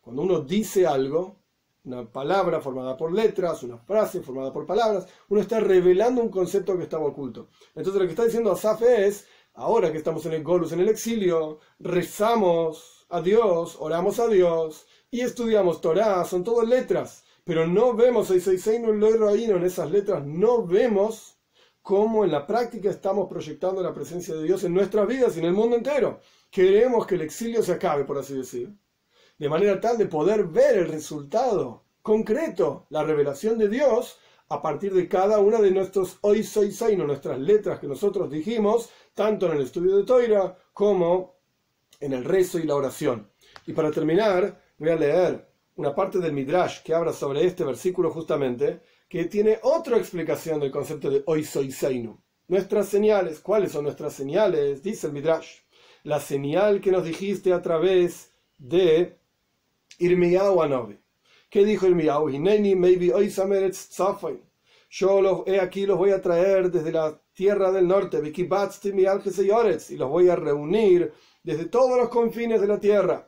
Cuando 0.01 0.21
uno 0.21 0.39
dice 0.41 0.85
algo, 0.85 1.39
una 1.85 2.09
palabra 2.09 2.61
formada 2.61 2.95
por 2.95 3.11
letras, 3.11 3.63
una 3.63 3.79
frase 3.79 4.21
formada 4.21 4.53
por 4.53 4.67
palabras, 4.67 5.07
uno 5.29 5.41
está 5.41 5.59
revelando 5.59 6.21
un 6.21 6.29
concepto 6.29 6.77
que 6.77 6.83
estaba 6.83 7.05
oculto. 7.05 7.49
Entonces 7.75 7.99
lo 7.99 8.05
que 8.05 8.11
está 8.11 8.25
diciendo 8.25 8.51
Asaf 8.51 8.83
es, 8.83 9.25
ahora 9.55 9.91
que 9.91 9.97
estamos 9.97 10.25
en 10.27 10.33
el 10.33 10.43
Golus, 10.43 10.73
en 10.73 10.81
el 10.81 10.89
exilio, 10.89 11.57
rezamos 11.79 13.07
a 13.09 13.19
Dios, 13.19 13.77
oramos 13.79 14.19
a 14.19 14.27
Dios 14.27 14.85
y 15.13 15.21
estudiamos 15.21 15.79
Torah, 15.79 16.25
son 16.25 16.43
todas 16.43 16.67
letras, 16.67 17.23
pero 17.43 17.67
no 17.67 17.93
vemos, 17.93 18.31
en 18.31 19.63
esas 19.63 19.91
letras 19.91 20.25
no 20.25 20.65
vemos 20.65 21.37
cómo 21.83 22.25
en 22.25 22.31
la 22.31 22.47
práctica 22.47 22.89
estamos 22.89 23.29
proyectando 23.29 23.83
la 23.83 23.93
presencia 23.93 24.33
de 24.33 24.41
Dios 24.41 24.63
en 24.63 24.73
nuestras 24.73 25.07
vidas 25.07 25.35
y 25.35 25.39
en 25.41 25.45
el 25.45 25.53
mundo 25.53 25.75
entero. 25.75 26.19
Queremos 26.49 27.05
que 27.05 27.13
el 27.13 27.21
exilio 27.21 27.61
se 27.61 27.73
acabe, 27.73 28.05
por 28.05 28.17
así 28.17 28.33
decir, 28.33 28.73
de 29.37 29.49
manera 29.49 29.79
tal 29.79 29.99
de 29.99 30.07
poder 30.07 30.45
ver 30.45 30.79
el 30.79 30.87
resultado 30.87 31.83
concreto, 32.01 32.87
la 32.89 33.03
revelación 33.03 33.59
de 33.59 33.69
Dios 33.69 34.17
a 34.49 34.63
partir 34.63 34.95
de 34.95 35.07
cada 35.07 35.37
una 35.37 35.61
de 35.61 35.69
nuestros 35.69 36.17
hoy 36.21 36.41
soy 36.41 36.73
no 36.97 37.05
nuestras 37.05 37.37
letras 37.37 37.77
que 37.77 37.87
nosotros 37.87 38.31
dijimos, 38.31 38.89
tanto 39.13 39.45
en 39.45 39.57
el 39.57 39.61
estudio 39.61 39.95
de 39.95 40.05
Toira 40.05 40.57
como 40.73 41.35
en 41.99 42.13
el 42.13 42.25
rezo 42.25 42.57
y 42.57 42.63
la 42.63 42.73
oración. 42.73 43.29
Y 43.67 43.73
para 43.73 43.91
terminar, 43.91 44.62
voy 44.77 44.89
a 44.89 44.95
leer 44.95 45.47
una 45.75 45.93
parte 45.93 46.19
del 46.19 46.33
Midrash 46.33 46.83
que 46.83 46.93
habla 46.93 47.13
sobre 47.13 47.45
este 47.45 47.63
versículo 47.63 48.11
justamente, 48.11 48.81
que 49.07 49.25
tiene 49.25 49.59
otra 49.63 49.97
explicación 49.97 50.59
del 50.59 50.71
concepto 50.71 51.09
de 51.09 51.23
hoy 51.25 51.43
soy 51.43 51.71
Seinu. 51.71 52.19
Nuestras 52.47 52.89
señales, 52.89 53.39
¿cuáles 53.39 53.71
son 53.71 53.85
nuestras 53.85 54.13
señales? 54.13 54.83
Dice 54.83 55.07
el 55.07 55.13
Midrash. 55.13 55.59
La 56.03 56.19
señal 56.19 56.81
que 56.81 56.91
nos 56.91 57.05
dijiste 57.05 57.53
a 57.53 57.61
través 57.61 58.31
de 58.57 59.17
Irmiyahu 59.99 60.61
Anobe, 60.61 60.99
¿Qué 61.49 61.63
dijo 61.63 61.87
Irmiyahu? 61.87 62.29
Yo 64.89 65.21
los, 65.21 65.47
he 65.47 65.59
aquí 65.59 65.85
los 65.85 65.97
voy 65.97 66.11
a 66.11 66.21
traer 66.21 66.69
desde 66.71 66.91
la 66.91 67.19
tierra 67.33 67.71
del 67.71 67.87
norte, 67.87 68.21
y 69.89 69.97
los 69.97 70.09
voy 70.09 70.29
a 70.29 70.35
reunir 70.35 71.13
desde 71.43 71.65
todos 71.65 71.97
los 71.97 72.09
confines 72.09 72.61
de 72.61 72.67
la 72.67 72.79
tierra. 72.79 73.27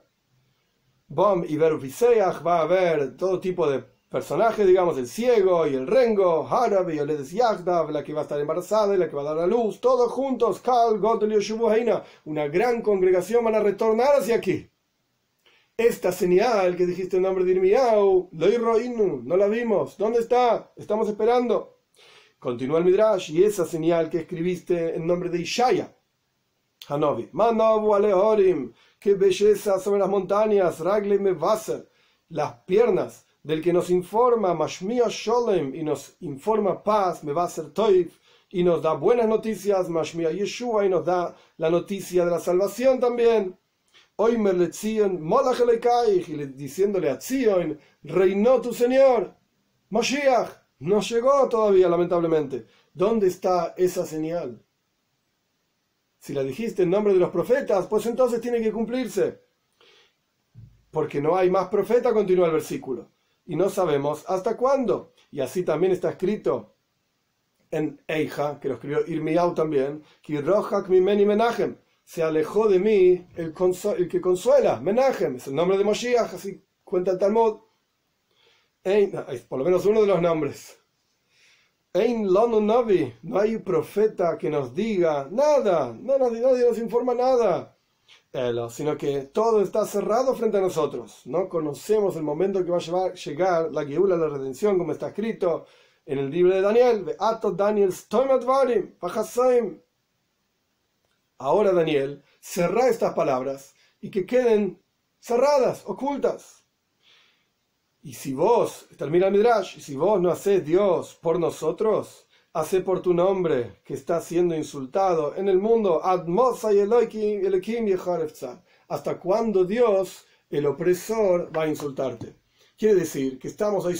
Bom 1.07 1.43
y 1.47 1.57
va 1.57 1.67
a 1.67 2.61
haber 2.61 3.15
todo 3.15 3.39
tipo 3.39 3.69
de 3.69 3.83
personajes, 4.09 4.65
digamos, 4.65 4.97
el 4.97 5.07
ciego 5.07 5.67
y 5.67 5.75
el 5.75 5.87
rengo, 5.87 6.47
Harab 6.47 6.89
y 6.89 6.97
el 6.97 7.23
Yagdav, 7.23 7.91
la 7.91 8.03
que 8.03 8.13
va 8.13 8.21
a 8.21 8.23
estar 8.23 8.39
embarazada 8.39 8.95
y 8.95 8.97
la 8.97 9.09
que 9.09 9.15
va 9.15 9.21
a 9.21 9.35
dar 9.35 9.39
a 9.39 9.47
luz, 9.47 9.79
todos 9.81 10.11
juntos, 10.11 10.61
Kal, 10.61 10.99
Godel 10.99 11.33
y 11.33 12.29
una 12.29 12.47
gran 12.47 12.81
congregación 12.81 13.43
van 13.43 13.55
a 13.55 13.59
retornar 13.59 14.15
hacia 14.19 14.35
aquí. 14.35 14.69
Esta 15.77 16.11
señal 16.11 16.75
que 16.75 16.85
dijiste 16.85 17.17
en 17.17 17.23
nombre 17.23 17.43
de 17.43 17.51
Irmiau, 17.51 18.29
Loiroinu, 18.31 19.21
no 19.23 19.37
la 19.37 19.47
vimos, 19.47 19.97
¿dónde 19.97 20.19
está? 20.19 20.71
Estamos 20.75 21.09
esperando. 21.09 21.79
Continúa 22.39 22.79
el 22.79 22.85
Midrash, 22.85 23.31
y 23.31 23.43
esa 23.43 23.65
señal 23.65 24.09
que 24.09 24.19
escribiste 24.19 24.95
en 24.95 25.05
nombre 25.05 25.29
de 25.29 25.41
Ishaya, 25.41 25.93
Hanovi, 26.87 27.29
Manovu 27.31 27.93
Alehorim, 27.93 28.73
qué 28.99 29.15
belleza 29.15 29.79
sobre 29.79 29.99
las 29.99 30.09
montañas, 30.09 30.79
Ragle 30.79 31.19
Mevaser, 31.19 31.89
las 32.29 32.53
piernas 32.65 33.25
del 33.43 33.61
que 33.61 33.73
nos 33.73 33.89
informa 33.89 34.53
Mashmia 34.53 35.05
Sholem 35.07 35.75
y 35.75 35.83
nos 35.83 36.15
informa 36.21 36.83
paz, 36.83 37.23
Mevaser 37.23 37.71
Toif, 37.71 38.17
y 38.49 38.63
nos 38.63 38.81
da 38.81 38.93
buenas 38.93 39.27
noticias, 39.27 39.89
Mashmia 39.89 40.31
Yeshua, 40.31 40.85
y 40.85 40.89
nos 40.89 41.05
da 41.05 41.35
la 41.57 41.69
noticia 41.69 42.25
de 42.25 42.31
la 42.31 42.39
salvación 42.39 42.99
también. 42.99 43.57
Oimer 44.17 44.55
le 44.55 44.69
Tzion, 44.69 45.21
y 46.17 46.45
diciéndole 46.45 47.09
a 47.09 47.19
Tzion, 47.19 47.77
reinó 48.03 48.61
tu 48.61 48.73
Señor. 48.73 49.35
Moshiach, 49.89 50.49
no 50.79 51.01
llegó 51.01 51.47
todavía, 51.49 51.89
lamentablemente. 51.89 52.65
¿Dónde 52.93 53.27
está 53.27 53.73
esa 53.77 54.05
señal? 54.05 54.64
Si 56.25 56.33
la 56.33 56.41
dijiste 56.41 56.81
en 56.81 56.89
nombre 56.89 57.13
de 57.13 57.19
los 57.19 57.29
profetas, 57.29 57.85
pues 57.85 58.03
entonces 58.07 58.41
tiene 58.41 58.59
que 58.59 58.71
cumplirse. 58.71 59.43
Porque 60.89 61.21
no 61.21 61.35
hay 61.35 61.51
más 61.51 61.67
profeta, 61.67 62.13
continúa 62.13 62.47
el 62.47 62.53
versículo. 62.53 63.11
Y 63.45 63.55
no 63.55 63.69
sabemos 63.69 64.25
hasta 64.27 64.57
cuándo. 64.57 65.13
Y 65.29 65.41
así 65.41 65.61
también 65.61 65.91
está 65.91 66.09
escrito 66.09 66.77
en 67.69 68.01
Eija, 68.07 68.59
que 68.59 68.69
lo 68.69 68.73
escribió 68.73 69.05
Irmiau 69.05 69.53
también, 69.53 70.01
que 70.23 70.43
se 72.03 72.23
alejó 72.23 72.69
de 72.69 72.79
mí 72.79 73.27
el, 73.35 73.53
que 74.09 74.19
consuela, 74.19 74.81
Menachem, 74.81 75.35
es 75.35 75.45
el 75.45 75.53
nombre 75.53 75.77
de 75.77 75.83
Moshiach, 75.83 76.33
así 76.33 76.59
cuenta 76.83 77.11
el 77.11 77.19
Talmud. 77.19 77.59
por 79.47 79.59
lo 79.59 79.63
menos 79.63 79.85
uno 79.85 80.01
de 80.01 80.07
los 80.07 80.19
nombres. 80.19 80.84
Ein 81.95 82.27
Navi, 82.27 83.13
no 83.23 83.39
hay 83.39 83.57
profeta 83.59 84.37
que 84.37 84.49
nos 84.49 84.75
diga 84.75 85.29
nada, 85.31 85.93
no, 85.93 86.17
nadie, 86.17 86.41
nos 86.41 86.77
informa 86.77 87.13
nada, 87.13 87.73
sino 88.69 88.97
que 88.97 89.21
todo 89.31 89.61
está 89.61 89.85
cerrado 89.85 90.35
frente 90.35 90.57
a 90.57 90.59
nosotros. 90.61 91.21
No 91.23 91.47
conocemos 91.47 92.17
el 92.17 92.23
momento 92.23 92.65
que 92.65 92.71
va 92.71 92.79
a 92.79 93.13
llegar 93.13 93.71
la 93.71 93.85
Geula, 93.85 94.17
la 94.17 94.27
redención, 94.27 94.77
como 94.77 94.91
está 94.91 95.07
escrito 95.07 95.67
en 96.05 96.19
el 96.19 96.29
libro 96.29 96.53
de 96.53 96.59
Daniel. 96.59 97.15
Daniel 97.55 97.93
Ahora, 101.37 101.71
Daniel, 101.71 102.23
cerrá 102.41 102.89
estas 102.89 103.13
palabras 103.13 103.73
y 104.01 104.11
que 104.11 104.25
queden 104.25 104.83
cerradas, 105.21 105.83
ocultas. 105.85 106.64
Y 108.05 108.13
si 108.13 108.35
vos, 108.35 108.85
termina 108.99 109.25
el 109.25 109.33
Midrash, 109.33 109.79
y 109.79 109.81
si 109.81 109.95
vos 109.95 110.21
no 110.21 110.29
hacés 110.29 110.63
Dios 110.63 111.17
por 111.19 111.39
nosotros, 111.39 112.27
hace 112.53 112.81
por 112.81 113.01
tu 113.01 113.15
nombre 113.15 113.81
que 113.83 113.95
está 113.95 114.21
siendo 114.21 114.55
insultado 114.55 115.35
en 115.35 115.49
el 115.49 115.57
mundo, 115.57 116.01
hasta 118.87 119.19
cuando 119.19 119.65
Dios, 119.65 120.23
el 120.51 120.67
opresor, 120.67 121.51
va 121.57 121.63
a 121.63 121.67
insultarte. 121.67 122.35
Quiere 122.77 122.93
decir 122.93 123.39
que 123.39 123.47
estamos 123.47 123.87
ahí, 123.87 123.95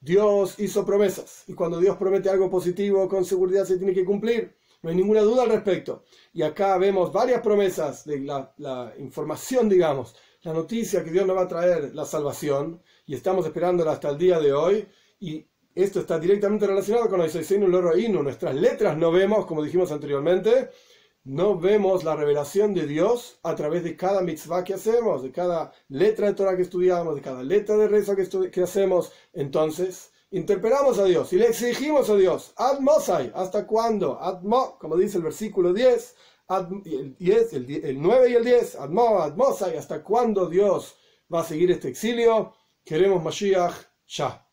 Dios 0.00 0.60
hizo 0.60 0.86
promesas, 0.86 1.42
y 1.48 1.54
cuando 1.54 1.80
Dios 1.80 1.96
promete 1.96 2.30
algo 2.30 2.48
positivo, 2.48 3.08
con 3.08 3.24
seguridad 3.24 3.64
se 3.64 3.78
tiene 3.78 3.92
que 3.92 4.04
cumplir. 4.04 4.54
No 4.84 4.90
hay 4.90 4.96
ninguna 4.96 5.22
duda 5.22 5.44
al 5.44 5.48
respecto. 5.48 6.04
Y 6.34 6.42
acá 6.42 6.76
vemos 6.76 7.10
varias 7.10 7.40
promesas 7.40 8.04
de 8.04 8.20
la, 8.20 8.94
información, 8.98 9.66
digamos, 9.66 10.14
la 10.44 10.52
noticia 10.52 11.02
que 11.02 11.10
Dios 11.10 11.26
nos 11.26 11.36
va 11.36 11.42
a 11.42 11.48
traer 11.48 11.94
la 11.94 12.04
salvación, 12.04 12.82
y 13.06 13.14
estamos 13.14 13.46
esperándola 13.46 13.92
hasta 13.92 14.10
el 14.10 14.18
día 14.18 14.38
de 14.38 14.52
hoy. 14.52 14.86
Y 15.18 15.46
esto 15.74 16.00
está 16.00 16.18
directamente 16.18 16.66
relacionado 16.66 17.08
con 17.08 17.20
el 17.22 17.70
Loro 17.70 17.96
Inu. 17.96 18.22
Nuestras 18.22 18.54
letras 18.54 18.96
no 18.96 19.10
vemos, 19.10 19.46
como 19.46 19.62
dijimos 19.62 19.90
anteriormente, 19.90 20.70
no 21.24 21.58
vemos 21.58 22.04
la 22.04 22.14
revelación 22.14 22.74
de 22.74 22.86
Dios 22.86 23.38
a 23.42 23.54
través 23.54 23.84
de 23.84 23.96
cada 23.96 24.20
mitzvah 24.20 24.62
que 24.62 24.74
hacemos, 24.74 25.22
de 25.22 25.32
cada 25.32 25.72
letra 25.88 26.26
de 26.26 26.34
Torah 26.34 26.56
que 26.56 26.62
estudiamos, 26.62 27.14
de 27.14 27.22
cada 27.22 27.42
letra 27.42 27.78
de 27.78 27.88
que, 27.88 28.50
que 28.50 28.62
hacemos. 28.62 29.12
Entonces, 29.32 30.12
interpelamos 30.30 30.98
a 30.98 31.04
Dios 31.04 31.32
y 31.32 31.36
le 31.36 31.46
exigimos 31.46 32.10
a 32.10 32.16
Dios, 32.16 32.52
Admosai, 32.56 33.32
¿hasta 33.34 33.66
cuándo? 33.66 34.20
Admo, 34.20 34.76
como 34.78 34.96
dice 34.96 35.16
el 35.16 35.24
versículo 35.24 35.72
10, 35.72 36.14
el, 36.48 37.16
10 37.16 37.52
el, 37.52 38.02
9 38.02 38.30
y 38.30 38.34
el 38.34 38.44
10, 38.44 38.76
Admo, 38.76 39.20
Admosai, 39.20 39.76
¿hasta 39.76 40.02
cuándo 40.02 40.48
Dios 40.48 40.96
va 41.32 41.40
a 41.40 41.44
seguir 41.44 41.70
este 41.70 41.88
exilio? 41.88 42.54
Queremos 42.84 43.22
Mashiach 43.22 43.74
ya. 44.06 44.43